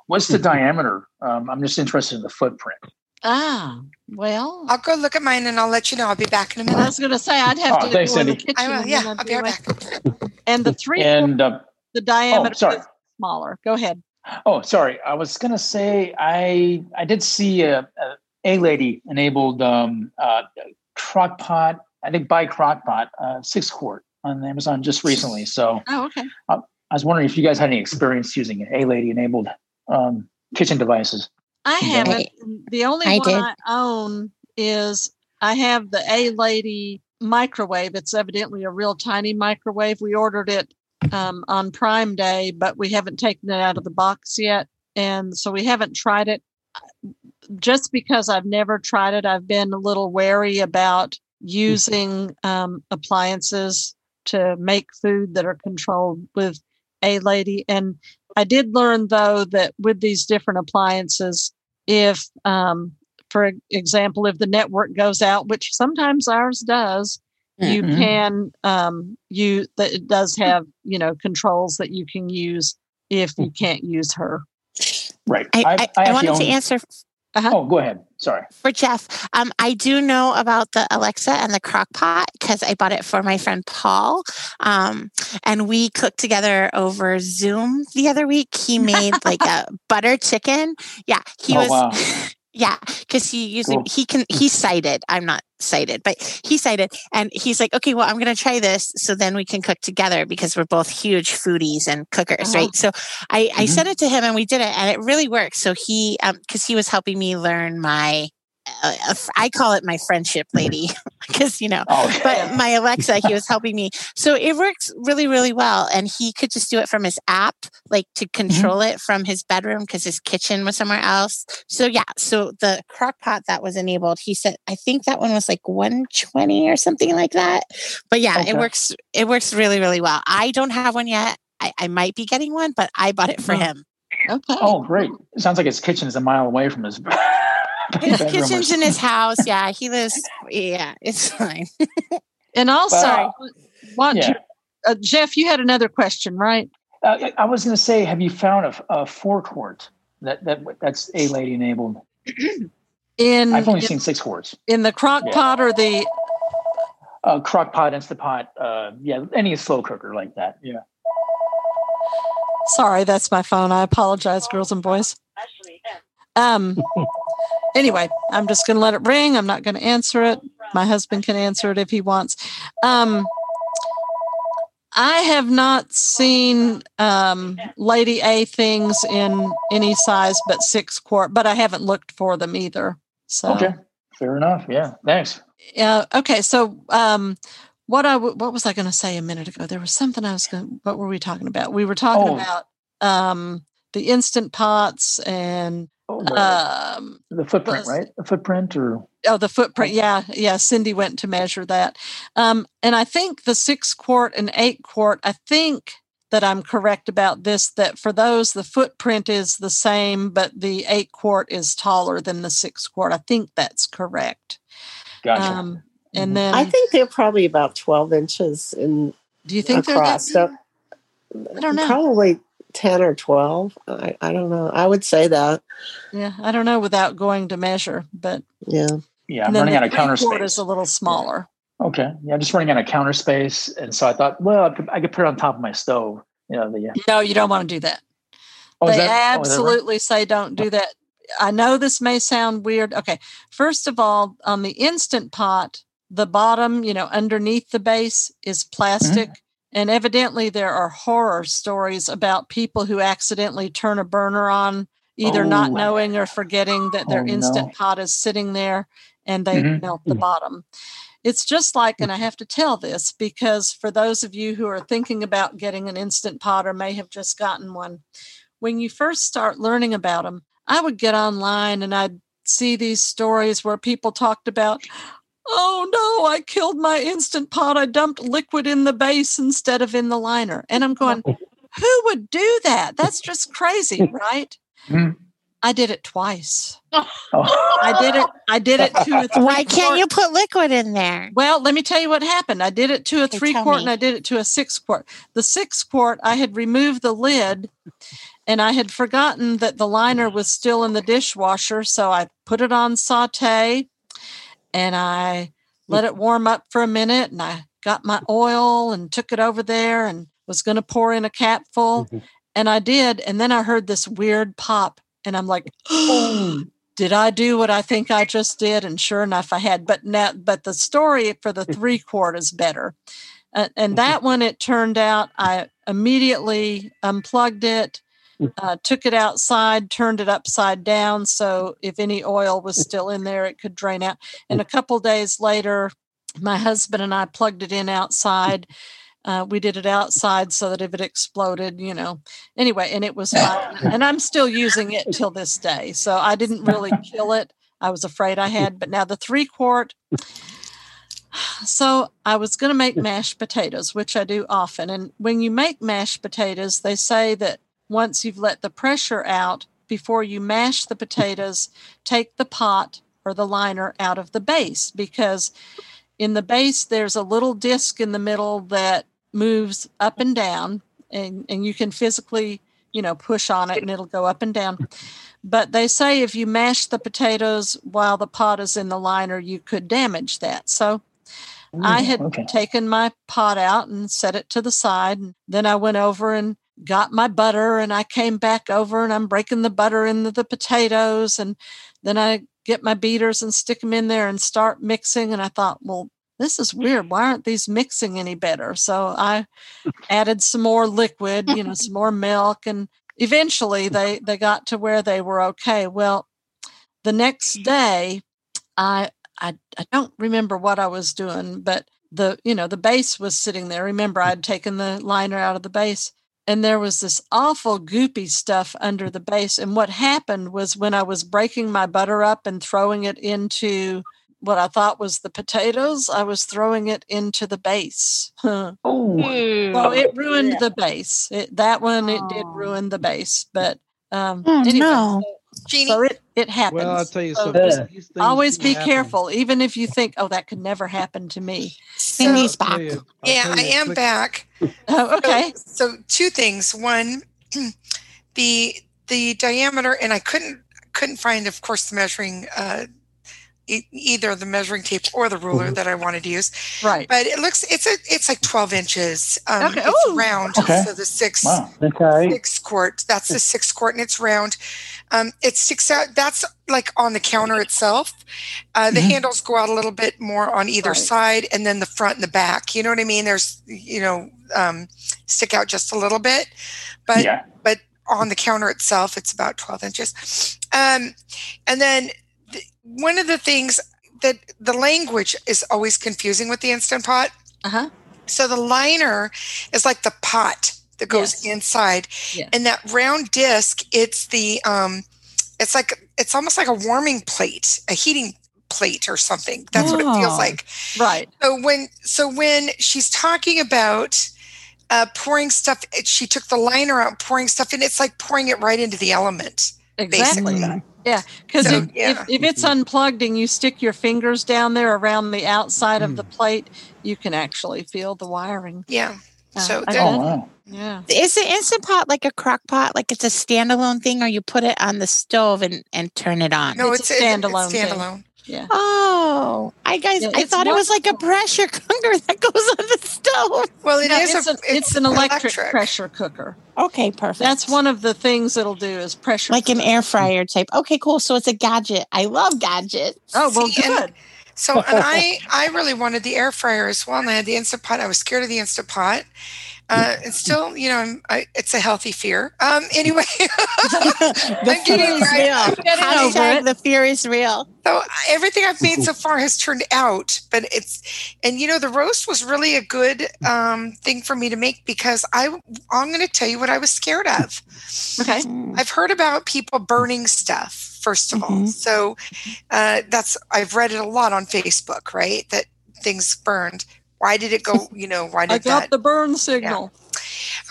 [0.07, 1.07] What's the diameter?
[1.20, 2.78] Um, I'm just interested in the footprint.
[3.22, 6.07] Ah, well, I'll go look at mine and I'll let you know.
[6.09, 6.78] I'll be back in a minute.
[6.80, 8.44] I was going to say I'd have Oh, to thanks, go in the Cindy.
[8.47, 8.55] kitchen.
[8.72, 8.86] I will.
[8.86, 9.64] Yeah, I'll be right back.
[10.47, 11.61] And the three, And uh,
[11.94, 12.76] the diameter sorry.
[12.78, 12.84] is
[13.16, 13.59] smaller.
[13.64, 14.03] Go ahead.
[14.44, 19.62] Oh, sorry, I was gonna say I I did see a a, a lady enabled
[19.62, 20.42] um, uh,
[20.94, 21.80] crock pot.
[22.02, 25.44] I think by crockpot uh, six quart on Amazon just recently.
[25.44, 26.24] So Oh, okay.
[26.48, 29.48] I was wondering if you guys had any experience using a lady enabled
[29.88, 31.28] um, kitchen devices.
[31.64, 32.28] I haven't.
[32.70, 33.34] The only I one did.
[33.34, 35.10] I own is
[35.40, 37.94] I have the A Lady microwave.
[37.94, 40.00] It's evidently a real tiny microwave.
[40.00, 40.72] We ordered it
[41.12, 44.68] um, on Prime Day, but we haven't taken it out of the box yet.
[44.94, 46.42] And so we haven't tried it.
[47.59, 53.94] Just because I've never tried it, I've been a little wary about using um, appliances
[54.26, 56.59] to make food that are controlled with
[57.03, 57.64] A Lady.
[57.68, 57.97] And
[58.36, 61.53] I did learn though that with these different appliances,
[61.86, 62.92] if, um,
[63.30, 67.20] for example, if the network goes out, which sometimes ours does,
[67.59, 67.96] you Mhm.
[67.98, 72.76] can um, use that it does have you know controls that you can use
[73.11, 74.42] if you can't use her.
[75.28, 75.46] Right.
[75.54, 76.78] I, I, I, actually wanted to own- answer
[77.38, 78.00] Oh, go ahead.
[78.16, 78.44] Sorry.
[78.50, 79.28] for Jeff.
[79.34, 83.04] Um, I do know about the Alexa and the crock pot because I bought it
[83.04, 84.22] for my friend Paul.
[84.61, 85.11] Um,
[85.44, 88.57] and we cooked together over Zoom the other week.
[88.57, 90.76] He made like a butter chicken.
[91.07, 91.68] Yeah, he Oh, was.
[91.68, 91.90] wow.
[92.59, 93.84] Yeah, because he usually Cool.
[93.84, 95.02] he can he's sighted.
[95.11, 98.92] I'm not sighted, but he sighted, and he's like, okay, well, I'm gonna try this,
[98.96, 102.54] so then we can cook together because we're both huge foodies and cookers, Uh-huh.
[102.54, 102.74] right?
[102.74, 102.90] So
[103.30, 103.68] I I Mhm.
[103.68, 105.57] sent it to him, and we did it, and it really worked.
[105.57, 108.28] So he um because he was helping me learn my.
[109.36, 110.90] I call it my friendship lady
[111.26, 113.90] because you know Oh, but my Alexa, he was helping me.
[114.14, 115.88] So it works really, really well.
[115.92, 117.54] And he could just do it from his app,
[117.90, 118.48] like to mm-hmm.
[118.48, 121.44] control it from his bedroom because his kitchen was somewhere else.
[121.68, 125.32] So yeah, so the crock pot that was enabled, he said, I think that one
[125.32, 127.64] was like 120 or something like that.
[128.10, 128.50] But yeah, Okay.
[128.50, 130.20] it works, it works really, really well.
[130.26, 131.36] I don't have one yet.
[131.60, 133.58] I, I might be getting one, but I bought it for Oh.
[133.58, 133.84] him.
[134.28, 134.56] Okay.
[134.60, 135.10] oh, great.
[135.34, 137.00] It sounds like his kitchen is a mile away from his.
[138.01, 139.37] His bedroom kitchen's in his house.
[139.47, 140.20] Yeah, he lives.
[140.51, 141.66] Yeah, it's fine.
[142.55, 143.32] And also, Well,
[143.97, 144.32] want yeah.
[144.32, 144.41] to,
[144.89, 146.70] uh, Jeff, you had another question, right?
[147.03, 149.91] Uh, I- I was going to say, have you found a, a four quart
[150.22, 152.01] that that that's a lady enabled?
[153.18, 154.57] In I've only in, seen six quarts.
[154.66, 155.32] in the crock Yeah.
[155.32, 156.07] pot or the
[157.24, 160.59] Uh, crock pot, Instapot, uh, yeah, any slow cooker like that.
[160.62, 160.80] Yeah.
[162.68, 163.70] Sorry, that's my phone.
[163.72, 165.16] I apologize, girls and boys.
[166.34, 166.76] Um.
[167.76, 169.36] Anyway, I'm just going to let it ring.
[169.36, 170.40] I'm not going to answer it.
[170.74, 172.36] My husband can answer it if he wants.
[172.82, 173.26] Um.
[174.98, 181.46] I have not seen um, Lady A things in any size but six quart, but
[181.46, 182.96] I haven't looked for them either.
[183.26, 183.74] So Okay,
[184.18, 184.64] fair enough.
[184.70, 185.42] Yeah, thanks.
[185.74, 186.06] yeah.
[186.14, 186.40] Okay.
[186.40, 187.36] So um,
[187.86, 189.66] what I w- what was I going to say a minute ago?
[189.66, 190.80] There was something I was going.
[190.82, 191.74] What were we talking about?
[191.74, 192.36] We were talking Oh.
[192.36, 192.64] about
[193.02, 196.34] um, the instant pots and Oh, the,
[196.98, 198.07] um, the footprint, was- right?
[198.16, 199.92] The footprint, or Oh, the footprint.
[199.92, 200.57] Yeah, yeah.
[200.57, 201.96] Cindy went to measure that,
[202.36, 205.18] um, and I think the six quart and eight quart.
[205.24, 205.94] I think
[206.30, 207.70] that I'm correct about this.
[207.70, 212.42] That for those, the footprint is the same, but the eight quart is taller than
[212.42, 213.12] the six quart.
[213.12, 214.59] I think that's correct.
[215.24, 215.42] gotcha.
[215.54, 215.82] Um,
[216.14, 216.34] and Mhm.
[216.34, 219.12] then I think they're probably about 12 inches in
[219.44, 220.26] do you think across.
[220.28, 220.48] they're?
[220.48, 220.57] So
[221.57, 221.86] I don't know.
[221.86, 222.38] Probably
[222.76, 223.78] 10 or 12.
[223.88, 224.68] I, I don't know.
[224.68, 225.62] I would say that.
[226.12, 228.86] Yeah, I don't know without going to measure, but Yeah.
[229.28, 230.40] yeah, I'm running the out of counter space.
[230.42, 231.48] is a little smaller.
[231.80, 234.74] Okay, yeah, I'm just running out of counter space, and so I thought, well, I
[234.74, 236.22] could, I could put it on top of my stove.
[236.50, 238.02] You know, the uh No, you don't want to do that.
[238.80, 239.38] oh, they that- oh, that right?
[239.38, 240.88] absolutely say don't do that.
[241.40, 242.94] I know this may sound weird.
[242.94, 243.18] Okay.
[243.50, 248.62] First of all, on the instant pot, the bottom, you know, underneath the base is
[248.62, 248.76] mm-hmm.
[248.76, 249.30] plastic.
[249.76, 255.44] And evidently, there are horror stories about people who accidentally turn a burner on, either
[255.44, 255.74] not Oh.
[255.74, 257.72] knowing or forgetting that their Oh, instant no.
[257.74, 258.88] pot is sitting there
[259.26, 259.82] and they Mhm.
[259.82, 260.64] melt the bottom.
[261.24, 264.66] It's just like, and I have to tell this because for those of you who
[264.66, 268.02] are thinking about getting an instant pot or may have just gotten one,
[268.60, 273.04] when you first start learning about them, I would get online and I'd see these
[273.04, 274.82] stories where people talked about,
[275.49, 277.76] oh no, I killed my instant pot.
[277.76, 280.64] I dumped liquid in the base instead of in the liner.
[280.68, 282.97] And I'm going, who would do that?
[282.97, 284.57] That's just crazy, right?
[284.88, 285.16] Mhm.
[285.62, 286.78] I did it twice.
[286.92, 287.09] Oh.
[287.82, 288.26] I did it.
[288.49, 291.30] I did it to a three Why can't quart- you put liquid in there?
[291.34, 292.62] well, let me tell you what happened.
[292.62, 293.82] I did it to a Okay, three quart me.
[293.82, 295.07] and I did it to a six quart.
[295.34, 297.68] The six quart, I had removed the lid
[298.47, 301.82] and I had forgotten that the liner was still in the dishwasher.
[301.82, 303.88] So I put it on saute
[304.76, 305.54] and I
[305.88, 309.40] let it warm up for a minute and I got my oil and took it
[309.40, 312.06] over there and was going to pour in a capful.
[312.54, 313.20] And I did.
[313.20, 316.64] And then I heard this weird pop and I'm like, oh,
[316.96, 318.84] did I do what I think I just did?
[318.84, 319.86] And sure enough, I had.
[319.86, 322.94] But now, but the story for the three quart is better.
[323.54, 328.02] Uh, and that one, it turned out I immediately unplugged it,
[328.59, 331.26] uh, took it outside, turned it upside down.
[331.26, 334.18] So if any oil was still in there, it could drain out.
[334.49, 335.91] And a couple days later,
[336.41, 338.66] my husband and I plugged it in outside.
[339.24, 342.20] Uh, we did it outside so that if it exploded, you know,
[342.57, 343.76] anyway, and it was fine.
[343.82, 345.93] and I'm still using it till this day.
[345.93, 347.53] So I didn't really kill it.
[347.80, 349.95] I was afraid I had, but now the three quart.
[351.66, 354.89] So I was going to make mashed potatoes, which I do often.
[354.89, 359.66] And when you make mashed potatoes, they say that once you've let the pressure out
[359.89, 361.68] before you mash the potatoes,
[362.05, 365.51] take the pot or the liner out of the base because
[366.18, 370.80] in the base there's a little disc in the middle that moves up and down
[371.11, 372.61] and, and you can physically
[372.93, 374.78] you know push on it and it'll go up and down
[375.45, 379.39] but they say if you mash the potatoes while the pot is in the liner
[379.39, 381.03] you could damage that so
[381.74, 382.47] mm, I had okay.
[382.47, 385.18] taken my pot out and set it to the side.
[385.18, 389.12] And then I went over and got my butter and I came back over and
[389.12, 391.38] I'm breaking the butter into the potatoes.
[391.38, 391.56] And
[392.02, 395.32] then I get my beaters and stick them in there and start mixing.
[395.32, 397.08] And I thought, well, this is weird.
[397.10, 398.74] Why aren't these mixing any better?
[398.74, 399.46] So I
[400.10, 402.66] added some more liquid, you know, some more milk.
[402.66, 405.86] And eventually they, they got to where they were okay.
[405.86, 406.28] Well,
[407.04, 407.64] the next mm.
[407.64, 408.20] day,
[408.76, 409.10] I
[409.40, 413.36] I, I don't remember what I was doing, but the you know the base was
[413.36, 413.84] sitting there.
[413.84, 416.12] Remember, I'd taken the liner out of the base,
[416.47, 419.59] and there was this awful goopy stuff under the base.
[419.59, 424.03] And what happened was when I was breaking my butter up and throwing it into
[424.40, 428.32] what I thought was the potatoes, I was throwing it into the base.
[428.44, 431.28] oh, so Oh, it ruined the base.
[431.30, 432.53] It, that one it did Oh.
[432.55, 433.78] ruin the base, but
[434.12, 435.22] um, Oh, anyway, no.
[435.68, 436.84] Jeannie, so it it happens.
[436.84, 437.62] Well, I'll tell you So something.
[437.70, 438.84] just these always be happen.
[438.88, 442.80] careful even if you think oh that could never happen to me Cindy's I'll back.
[442.80, 444.46] you- yeah, I am quick- back.
[444.88, 446.74] oh, okay So, so two things.
[446.74, 447.22] One,
[448.34, 448.74] the
[449.09, 452.86] the diameter, and I couldn't couldn't find, of course, the measuring uh,
[453.66, 455.74] e- either the measuring tape or the ruler Mhm.
[455.74, 456.50] that I wanted to use.
[456.82, 457.08] Right.
[457.08, 459.38] But it looks it's a it's like 12 inches.
[459.46, 459.82] Um, Okay.
[459.84, 460.14] It's Ooh.
[460.14, 460.56] round.
[460.58, 460.82] Okay.
[460.86, 461.70] So the six Wow.
[461.82, 462.30] Okay.
[462.30, 463.04] six quart.
[463.08, 464.56] That's the six quart, and it's round.
[465.10, 466.14] Um, it sticks out.
[466.14, 468.12] That's like on the counter itself.
[468.74, 469.10] Uh, the Mhm.
[469.10, 470.96] handles go out a little bit more on either Right.
[470.98, 472.74] side, and then the front and the back.
[472.74, 473.24] You know what I mean?
[473.24, 474.86] There's you know um,
[475.26, 476.46] stick out just a little bit,
[477.06, 477.42] but yeah.
[477.64, 480.14] but on the counter itself, it's about 12 inches.
[480.72, 481.16] Um,
[481.66, 482.16] and then th-
[482.87, 483.80] one of the things
[484.22, 487.30] that the language is always confusing with the Instant Pot.
[487.64, 487.91] Uh-huh.
[488.26, 489.30] So the liner
[489.72, 491.53] is like the pot that goes Yes.
[491.55, 492.49] inside, Yes.
[492.53, 495.05] and that round disc, it's the um,
[495.61, 498.34] it's like it's almost like a warming plate, a heating
[498.68, 499.68] plate or something.
[499.72, 500.39] That's what it feels Oh.
[500.39, 500.64] like.
[500.99, 501.28] Right.
[501.43, 504.28] So when so when she's talking about
[504.91, 507.82] uh, pouring stuff, she took the liner out, pouring stuff in.
[507.82, 509.72] It's like pouring it right into the element.
[509.99, 510.55] Exactly.
[510.55, 510.82] Basically.
[511.05, 512.11] Yeah, because So, if, yeah.
[512.22, 516.16] if, if it's unplugged and you stick your fingers down there around the outside of
[516.16, 516.68] the plate,
[517.03, 518.84] you can actually feel the wiring.
[518.88, 519.16] Yeah.
[519.55, 520.49] Uh, So I that- Oh bet- wow.
[520.66, 521.03] yeah.
[521.09, 522.94] Is the instant pot like a crock pot?
[522.97, 526.42] Like it's a standalone thing, or you put it on the stove and, and turn
[526.42, 526.76] it on?
[526.76, 528.24] no, It's it's, a a standalone It's standalone.
[528.47, 528.66] Yeah.
[528.70, 532.68] Oh, I guys, Yeah, I it's thought it was like a pressure cooker that goes
[532.78, 533.66] on the stove.
[533.82, 535.70] Well, it No, is it's, a, a, it's, an electric, electric.
[535.70, 536.57] pressure cooker.
[536.78, 537.40] Okay, perfect.
[537.40, 539.53] That's one of the things it'll do is pressure.
[539.53, 540.68] like an air fryer type.
[540.74, 541.18] Okay, cool.
[541.20, 542.07] So it's a gadget.
[542.12, 543.18] I love gadgets.
[543.34, 544.12] Oh well, See, and- good.
[544.59, 547.57] So, and I, I really wanted the air fryer as well, and I had the
[547.57, 548.01] instant pot.
[548.01, 549.24] I was scared of the instant pot.
[549.89, 552.55] Uh, and still, you know, I'm, I, it's a healthy fear.
[552.61, 555.84] Um, anyway, the fear is right- real.
[555.84, 556.64] Getting over Hashtag it.
[556.64, 557.68] the fear is real.
[557.84, 561.89] so everything I've made so far has turned out, but it's, and you know, the
[561.89, 565.47] roast was really a good um, thing for me to make because I,
[565.93, 567.62] I'm going to tell you what I was scared of.
[568.20, 568.43] Okay.
[568.76, 571.51] I've heard about people burning stuff, first of all.
[571.51, 571.68] Mhm.
[571.68, 572.16] So
[572.70, 575.49] uh, that's, I've read it a lot on Facebook, right?
[575.51, 575.66] That
[576.03, 576.84] things burned.
[577.18, 578.90] Why did it go, you know, why did I got that?
[578.90, 579.92] the burn signal.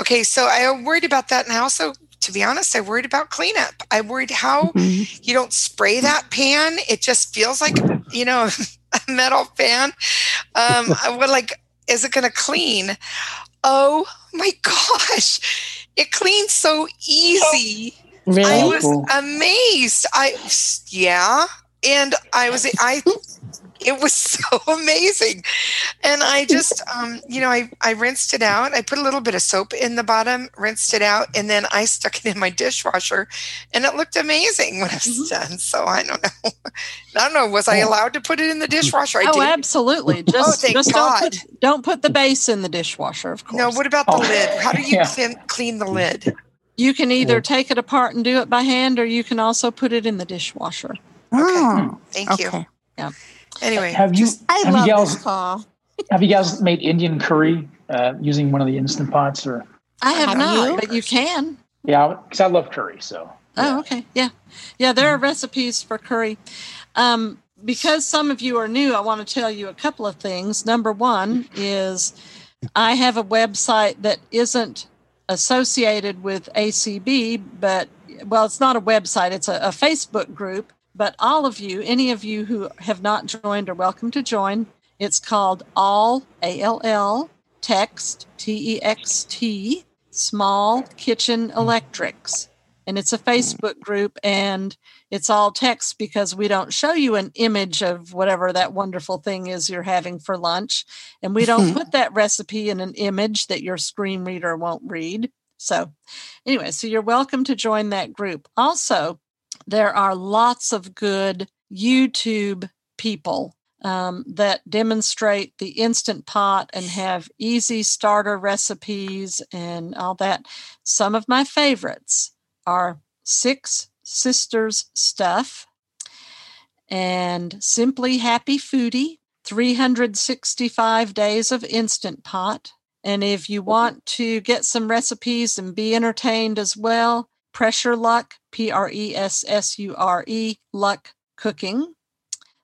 [0.01, 1.45] Okay, so I worried about that.
[1.45, 3.83] And I also, to be honest, I worried about cleanup.
[3.91, 5.19] I worried how Mhm.
[5.27, 6.77] you don't spray that pan.
[6.89, 7.75] It just feels like,
[8.11, 8.49] you know,
[8.93, 9.91] a metal pan.
[10.55, 12.97] Um, I would like, is it going to clean?
[13.63, 15.87] Oh my gosh.
[15.95, 17.93] It cleans so easy.
[18.27, 18.83] I was
[19.13, 20.05] amazed.
[20.13, 20.35] I
[20.89, 21.45] yeah,
[21.87, 23.01] and I was I.
[23.86, 25.43] It was so amazing,
[26.03, 28.73] and I just um, you know I I rinsed it out.
[28.73, 31.65] I put a little bit of soap in the bottom, rinsed it out, and then
[31.71, 33.27] I stuck it in my dishwasher,
[33.73, 35.57] and it looked amazing when it was done.
[35.59, 36.29] So I don't know.
[37.17, 37.47] I don't know.
[37.47, 39.19] Was I allowed to put it in the dishwasher?
[39.19, 39.43] I oh, did.
[39.43, 40.23] absolutely.
[40.23, 41.19] Just, thank just God.
[41.19, 43.31] don't put, don't put the base in the dishwasher.
[43.31, 43.57] Of course.
[43.57, 43.69] No.
[43.69, 44.19] What about the Oh.
[44.19, 44.49] lid?
[44.61, 45.05] How do you Yeah.
[45.07, 46.36] clean clean the lid?
[46.77, 47.39] You can either Yeah.
[47.41, 50.17] take it apart and do it by hand, or you can also put it in
[50.17, 50.95] the dishwasher.
[51.31, 52.47] Oh, Thank you.
[52.47, 52.67] okay.
[53.61, 55.65] Anyway, Have you I have love you this guys call.
[56.11, 59.65] have you guys made Indian curry uh, using one of the instant pots or
[60.01, 60.75] I have Have not, you?
[60.75, 61.57] but you can.
[61.83, 62.15] yeah?
[62.23, 64.05] Because I love curry, so Oh, okay.
[64.13, 64.29] Yeah.
[64.77, 66.37] Yeah, there are recipes for curry.
[66.95, 70.17] Um, because some of you are new, I want to tell you a couple of
[70.17, 70.65] things.
[70.65, 72.13] Number one is
[72.75, 74.87] I have a website that isn't
[75.29, 77.87] associated with ACB, but
[78.25, 80.73] well, it's not a website, it's a, a Facebook group.
[80.95, 84.67] But all of you, any of you who have not joined, are welcome to join.
[84.97, 87.29] It's called All A L L
[87.59, 92.47] Text T E X T Small Kitchen Electrics.
[92.87, 94.77] And it's a Facebook group and
[95.11, 99.47] it's all text because we don't show you an image of whatever that wonderful thing
[99.47, 100.85] is you're having for lunch.
[101.21, 105.31] And we don't put that recipe in an image that your screen reader won't read.
[105.57, 105.91] So
[106.45, 108.47] anyway so you're welcome to join that group.
[108.55, 109.19] Also
[109.68, 113.55] there are lots of good youtube people
[113.86, 120.45] um, that demonstrate the instant pot and have easy starter recipes and all that.
[120.84, 122.32] Some of my favorites
[122.66, 125.68] are Six Sisters Stuff
[126.89, 132.72] and Simply Happy Foodie, 365 Days of Instant Pot.
[133.03, 138.35] And if you want to get some recipes and be entertained as well, Pressure Luck,
[138.51, 141.93] P R E S S U R E, Luck Cooking.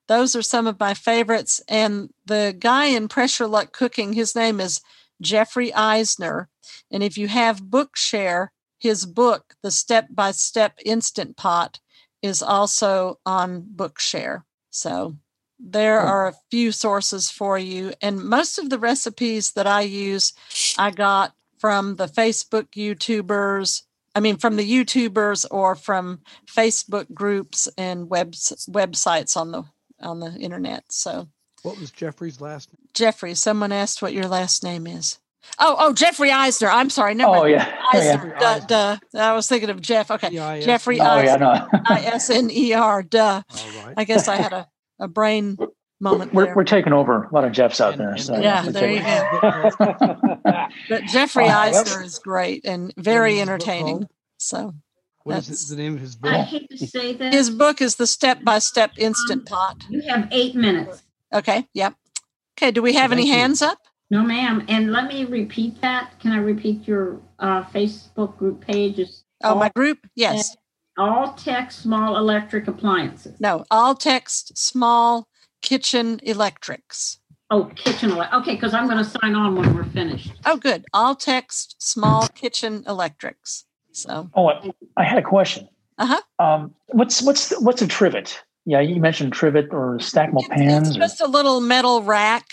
[0.10, 1.62] Those are some of my favorites.
[1.70, 4.82] And the guy in Pressure Luck Cooking, his name is
[5.22, 6.50] Jeffrey Eisner.
[6.92, 11.80] And if you have Bookshare, his book, The Step by Step Instant Pot,
[12.22, 14.44] is also on Bookshare.
[14.72, 15.16] So
[15.58, 17.94] there are a few sources for you.
[18.02, 20.34] And most of the recipes that I use,
[20.78, 23.84] I got from the Facebook YouTubers.
[24.14, 29.64] I mean, from the YouTubers or from Facebook groups and webs- websites on the
[30.02, 30.84] on the internet.
[30.90, 31.28] So
[31.64, 32.88] What was Jeffrey's last name?
[32.94, 35.20] Jeffrey, someone asked what your last name is.
[35.60, 36.70] Oh, oh, Jeffrey Eisner.
[36.70, 37.16] I'm sorry.
[37.16, 37.52] Never Oh mind.
[37.52, 37.76] yeah.
[37.94, 38.14] Oh, yeah.
[38.16, 38.36] Eisner.
[38.40, 38.98] Duh, duh.
[39.16, 40.12] I was thinking of Jeff.
[40.12, 40.30] Okay.
[40.30, 40.62] T-I-S-N-E-R.
[40.66, 41.34] Jeffrey Oh yeah.
[41.36, 41.68] Eisner.
[41.74, 41.80] No.
[41.88, 43.02] I S N E R.
[43.04, 43.42] Duh.
[43.50, 43.94] All right.
[43.98, 44.68] I guess I had a,
[45.00, 45.58] a brain
[46.02, 46.56] moment We're, there.
[46.56, 48.18] we're taking over a lot of Jeffs out And- there.
[48.18, 51.50] So Yeah, we're there you taking- But Jeffrey Oh.
[51.50, 54.08] Eisner is great and very What is his book entertaining.
[54.38, 54.74] So
[55.24, 56.32] What is the name of his book?
[56.32, 56.48] I book?
[56.48, 57.34] hate to say that.
[57.34, 59.84] his book is the step by step instant pot.
[59.90, 61.04] you have eight minutes.
[61.34, 61.68] Okay.
[61.74, 61.94] Yep.
[62.58, 62.72] Okay.
[62.72, 63.40] Do we have any Thank you.
[63.40, 63.78] hands up?
[64.10, 64.66] No, ma'am.
[64.68, 66.20] And let me repeat that.
[66.20, 69.00] Can I repeat your uh, Facebook group page?
[69.00, 70.00] Is Oh, all, my group?
[70.16, 70.56] Yes.
[70.98, 73.40] all text small electric appliances.
[73.40, 73.64] No.
[73.72, 75.28] All text small
[75.62, 77.20] kitchen electrics.
[77.50, 78.12] Oh, kitchen.
[78.12, 80.32] ele- Okay, because I'm going to sign on when we're finished.
[80.46, 80.86] Oh, good.
[80.94, 83.66] All text small kitchen electrics.
[83.92, 85.68] So, Oh, I- I had a question.
[85.98, 86.22] Uh-huh.
[86.40, 88.42] Um, what's what's what's a trivet?
[88.66, 90.88] Yeah, you mentioned trivet or stackable It's, pans.
[90.88, 92.46] it's or- just a little metal rack.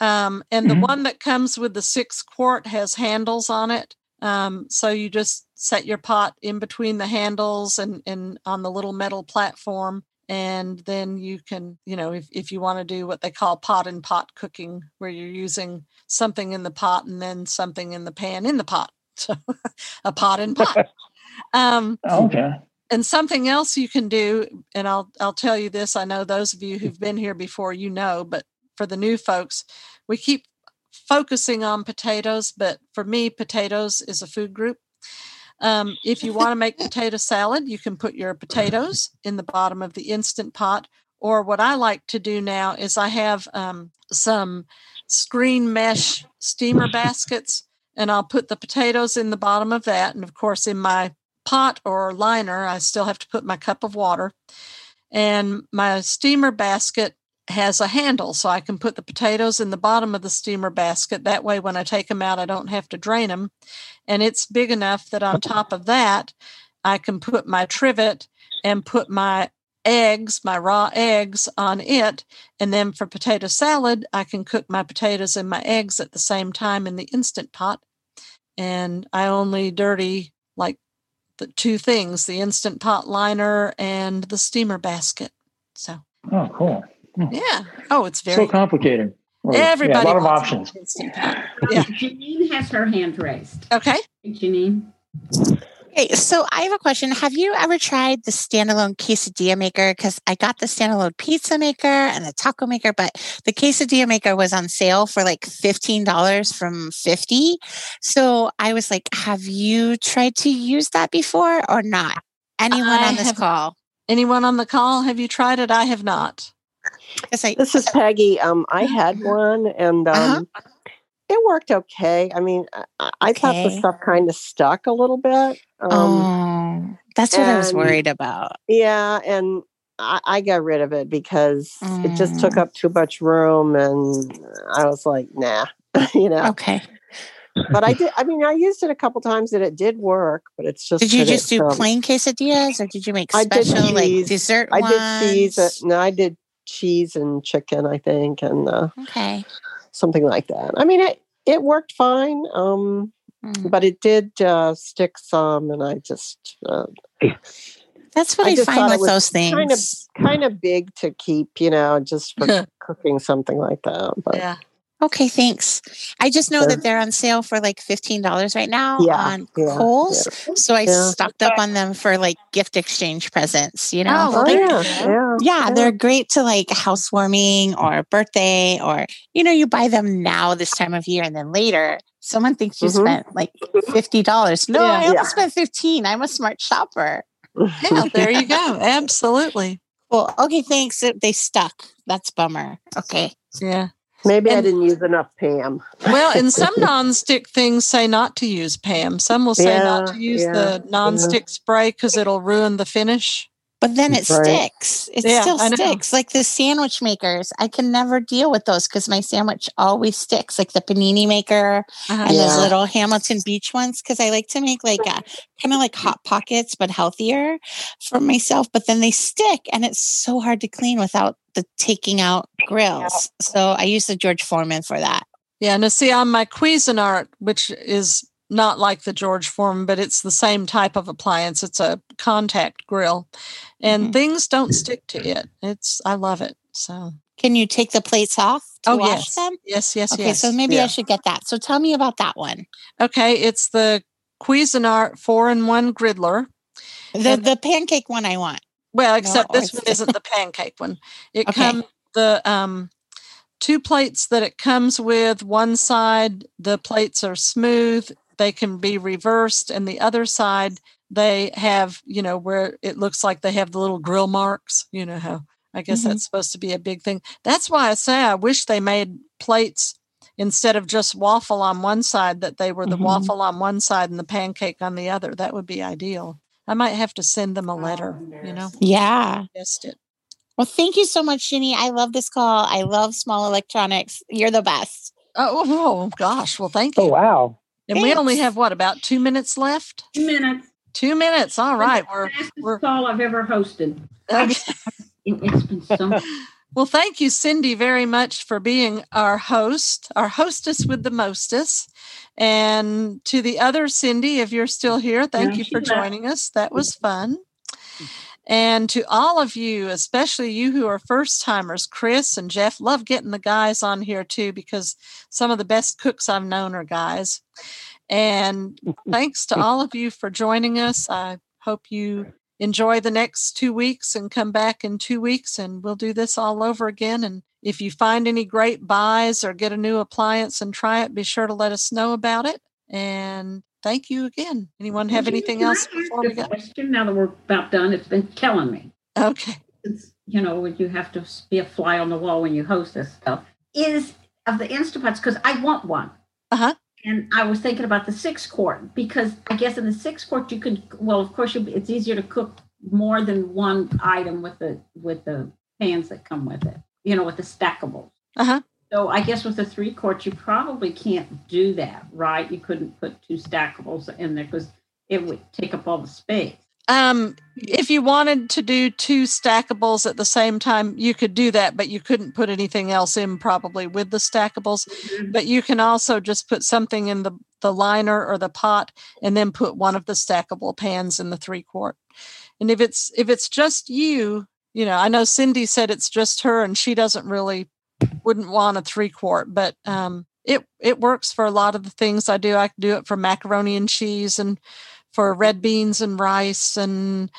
[0.00, 0.86] Um, and the Mhm.
[0.88, 3.96] one that comes with the six quart has handles on it.
[4.22, 8.70] Um, so you just set your pot in between the handles and, and on the
[8.70, 10.04] little metal platform.
[10.28, 13.56] And then you can, you know, if, if you want to do what they call
[13.56, 18.04] pot and pot cooking, where you're using something in the pot and then something in
[18.04, 18.90] the pan in the pot.
[19.16, 19.36] So
[20.04, 20.88] a pot and pot.
[21.52, 22.52] Um, okay.
[22.90, 26.54] and something else you can do and i'll i'll tell you this i know those
[26.54, 28.44] of you who've been here before you know but
[28.76, 29.64] for the new folks
[30.06, 30.44] we keep
[30.92, 34.78] focusing on potatoes but for me potatoes is a food group
[35.64, 39.42] um, if you want to make potato salad you can put your potatoes in the
[39.42, 40.86] bottom of the instant pot
[41.20, 44.64] or what i like to do now is i have um, some
[45.06, 47.64] screen mesh steamer baskets
[47.96, 51.12] and i'll put the potatoes in the bottom of that and of course in my
[51.44, 54.32] pot or liner, I still have to put my cup of water.
[55.12, 57.14] And my steamer basket
[57.48, 60.70] has a handle, so I can put the potatoes in the bottom of the steamer
[60.70, 61.24] basket.
[61.24, 63.50] That way, when I take them out, I don't have to drain them.
[64.06, 66.32] And it's big enough that on top of that,
[66.82, 68.28] I can put my trivet
[68.62, 69.50] and put my
[69.84, 72.24] eggs, my raw eggs on it.
[72.58, 76.18] And then for potato salad, I can cook my potatoes and my eggs at the
[76.18, 77.80] same time in the instant pot.
[78.56, 80.78] And I only dirty like
[81.38, 85.32] the two things the instant pot liner and the steamer basket.
[85.74, 86.00] So,
[86.32, 86.82] Oh, cool.
[87.14, 87.26] Hmm.
[87.32, 87.62] yeah.
[87.90, 89.14] Oh, it's very So very complicated.
[89.42, 90.70] Well, yeah, everybody a lot of options.
[90.70, 91.44] an Instant pot.
[91.70, 91.82] Yeah.
[91.84, 93.66] Janine has her hand raised.
[93.72, 93.96] Okay.
[94.22, 94.90] Hey, Janine.
[95.96, 97.12] Okay, so I have a question.
[97.12, 99.92] Have you ever tried the standalone quesadilla maker?
[99.96, 103.12] Because I got the standalone pizza maker and the taco maker, but
[103.44, 107.58] the quesadilla maker was on sale for like fifteen dollars from fifty.
[108.00, 112.24] So I was like, "Have you tried to use that before or not?"
[112.58, 113.76] Anyone I on this have- call?
[114.08, 115.02] Anyone on the call?
[115.02, 115.70] Have you tried it?
[115.70, 116.50] I have not.
[117.30, 118.40] 'Cause I, This is Peggy.
[118.40, 120.36] Um, I had one, and Uh-huh.
[120.38, 120.48] um,
[121.28, 122.30] it worked okay.
[122.34, 122.66] I mean,
[123.00, 125.58] I, I thought the stuff kind of stuck a little bit.
[125.80, 128.52] Um, oh, that's what I was worried about.
[128.68, 129.62] Yeah, and
[129.98, 132.58] I, I got rid of it because it just took Mm.
[132.58, 134.32] up too much room, and
[134.74, 135.66] I was like, nah,
[136.14, 136.48] you know.
[136.50, 136.82] Okay.
[137.70, 138.10] But I did.
[138.16, 140.44] I mean, I used it a couple times, and it did work.
[140.56, 143.92] But it's just Did you just do um, plain quesadillas, or did you make special
[143.92, 144.92] like dessert I ones?
[144.92, 145.58] did cheese.
[145.58, 146.36] uh, No, I did
[146.66, 149.44] cheese and chicken, I think, and uh, Okay.
[149.92, 150.72] something like that.
[150.76, 152.44] I mean, it it worked fine.
[152.54, 153.12] Um,
[153.44, 153.70] Mm.
[153.70, 156.86] but it did uh, stick some, and I just uh,
[158.14, 159.52] That's what I I, find with those things.
[159.54, 164.14] kind of kind of big to keep, you know, just for cooking something like that.
[164.24, 164.56] But Yeah.
[165.04, 165.82] Okay, thanks.
[166.18, 166.68] I just know Sure.
[166.68, 170.26] that they're on sale for like fifteen dollars right now Yeah, on yeah, Kohl's.
[170.56, 171.10] So I Yeah.
[171.10, 173.92] stocked up on them for like gift exchange presents.
[173.92, 178.04] You know, Oh, well, oh there yeah, yeah, yeah, they're great to like housewarming or
[178.10, 181.98] birthday or you know you buy them now this time of year and then later
[182.20, 183.00] someone thinks you Mhm.
[183.00, 183.52] spent like
[183.92, 184.68] fifty dollars.
[184.70, 184.92] No, Yeah.
[184.92, 185.22] I only Yeah.
[185.24, 186.06] spent fifteen.
[186.06, 187.24] I'm a smart shopper.
[187.82, 188.78] Yeah, there you go.
[188.80, 189.80] Absolutely.
[190.10, 191.02] Well, okay, thanks.
[191.20, 191.84] They stuck.
[192.06, 192.78] That's bummer.
[192.96, 193.32] Okay.
[193.60, 193.88] Yeah.
[194.24, 195.82] Maybe I didn't use enough Pam.
[196.06, 199.18] Well, and some nonstick things say not to use Pam.
[199.18, 200.90] Some will say not to use yeah, the yeah.
[200.90, 203.50] nonstick spray because it'll ruin the finish.
[203.84, 204.70] But then it Right.
[204.72, 205.10] sticks.
[205.12, 206.12] It Yeah, still sticks.
[206.12, 210.58] Like the sandwich makers, I can never deal with those because my sandwich always sticks.
[210.58, 212.24] Like the panini maker Uh-huh.
[212.26, 214.00] and those little Hamilton Beach ones.
[214.00, 215.22] Because I like to make like a
[215.62, 217.58] kind of like hot pockets, but healthier
[218.00, 218.68] for myself.
[218.72, 223.30] But then they stick, and it's so hard to clean without the taking out grills.
[223.42, 225.24] So I use the George Foreman for that.
[225.60, 230.20] Yeah, now see on my Cuisinart, which is not like the George Foreman, but it's
[230.20, 231.62] the same type of appliance.
[231.62, 233.26] It's a contact grill,
[233.84, 234.12] and Mhm.
[234.12, 235.48] things don't stick to it.
[235.62, 236.56] It's I love it.
[236.72, 239.34] So, Can you take the plates off to oh, wash yes.
[239.36, 239.52] them?
[239.64, 240.40] Yes, yes, Okay, yes.
[240.40, 240.84] so maybe Yeah.
[240.84, 241.46] I should get that.
[241.46, 242.66] So tell me about that one.
[243.00, 244.02] okay, it's the
[244.42, 246.46] Cuisinart four in one griddler.
[247.12, 248.60] The And- the pancake one I want.
[248.92, 250.98] Well, except or this one isn't the pancake one.
[251.32, 251.60] It Okay.
[251.60, 252.90] comes the um
[253.60, 255.42] two plates that it comes with.
[255.42, 260.78] One side the plates are smooth; they can be reversed, and the other side
[261.14, 264.86] they have you know where it looks like they have the little grill marks.
[264.92, 265.42] You know how
[265.72, 266.04] I guess Mhm.
[266.08, 267.22] that's supposed to be a big thing.
[267.42, 269.94] That's why I say I wish they made plates
[270.38, 273.02] instead of just waffle on one side that they were the Mhm.
[273.04, 275.34] waffle on one side and the pancake on the other.
[275.34, 276.40] That would be ideal.
[276.66, 278.20] I might have to send them a letter.
[278.44, 278.70] You know.
[278.80, 279.44] Yeah.
[279.54, 279.98] Missed it.
[280.56, 281.74] Well, thank you so much, Ginny.
[281.74, 282.64] I love this call.
[282.68, 284.22] I love small electronics.
[284.28, 285.12] You're the best.
[285.36, 286.58] Oh, oh, gosh.
[286.60, 287.02] Well, thank you.
[287.04, 287.58] Oh wow.
[287.88, 290.04] and we only have what about two minutes left?
[290.14, 290.68] Two minutes.
[290.94, 291.58] Two minutes.
[291.58, 292.04] All right.
[292.10, 294.00] We're we're call I've ever hosted.
[294.32, 294.54] okay.
[295.26, 296.18] It, it's been so
[296.74, 301.86] Well, thank you, Cindy, very much for being our host, our hostess with the mostess.
[302.36, 306.50] And to the other Cindy, if you're still here, thank Yeah, you for joining us.
[306.50, 307.06] That was mm-hmm.
[307.06, 307.36] fun.
[308.46, 313.04] And to all of you, especially you who are first timers, Chris and Jeff, love
[313.04, 314.96] getting the guys on here too, because
[315.30, 317.40] some of the best cooks I've known are guys.
[318.08, 318.78] And
[319.10, 321.08] thanks to all of you for joining us.
[321.08, 325.82] I hope you enjoy the next two weeks and come back in two weeks and
[325.82, 327.24] we'll do this all over again.
[327.24, 331.14] And if you find any great buys or get a new appliance and try it,
[331.14, 332.60] be sure to let us know about it.
[332.88, 334.68] And thank you again.
[334.78, 336.46] Anyone have anything else before a we go?
[336.46, 338.92] Question now that we're about done, it's been killing me.
[339.18, 339.56] Okay.
[339.82, 342.94] It's, you know, you have to be a fly on the wall when you host
[342.94, 343.44] this stuff,
[343.74, 344.14] is
[344.46, 346.10] of the Instapots, because I want one.
[346.50, 346.74] Uh-huh.
[347.04, 350.50] And I was thinking about the six quart because I guess in the six quart
[350.50, 352.58] you could, well, of course, you, it's easier to cook
[352.90, 355.50] more than one item with the with the
[355.80, 356.76] pans that come with it.
[357.04, 358.10] You know, with the stackables.
[358.36, 358.62] Uh-huh.
[358.92, 362.50] So I guess with the three quart, you probably can't do that, right?
[362.50, 364.70] You couldn't put two stackables in there because
[365.08, 366.56] it would take up all the space.
[366.88, 371.50] Um, if you wanted to do two stackables at the same time, you could do
[371.52, 374.88] that, but you couldn't put anything else in probably with the stackables.
[375.30, 378.90] But you can also just put something in the, the liner or the pot
[379.22, 381.96] and then put one of the stackable pans in the three quart.
[382.60, 386.42] And if it's if it's just you, you know, I know Cindy said it's just
[386.42, 387.68] her and she doesn't really
[388.24, 391.90] wouldn't want a three quart, but um it it works for a lot of the
[391.90, 392.54] things I do.
[392.56, 394.60] I can do it for macaroni and cheese and
[395.14, 397.30] for red beans and rice and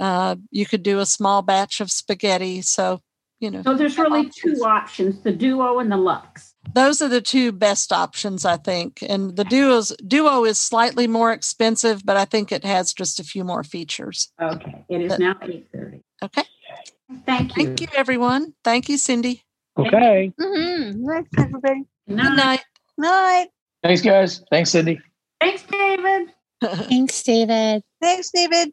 [0.00, 3.00] uh, you could do a small batch of spaghetti so
[3.40, 6.54] you know So there's really two options: the Duo and the Lux.
[6.74, 11.32] those are the two best options i think and the duos duo is slightly more
[11.32, 15.18] expensive but i think it has just a few more features Okay, it is But-
[15.20, 16.02] now eight thirty.
[16.22, 16.44] okay
[17.26, 17.64] Thank you.
[17.66, 19.42] thank you everyone thank you cindy
[19.78, 20.30] Okay.
[20.38, 21.08] Mm-hmm.
[21.08, 21.80] Thanks, everybody.
[22.06, 22.36] Good good night.
[22.36, 22.60] night
[22.98, 23.48] Night.
[23.82, 24.44] Thanks, guys.
[24.50, 25.00] Thanks, Cindy.
[25.40, 26.28] Thanks, David.
[26.62, 27.82] Thanks, David.
[28.00, 28.72] Thanks, David.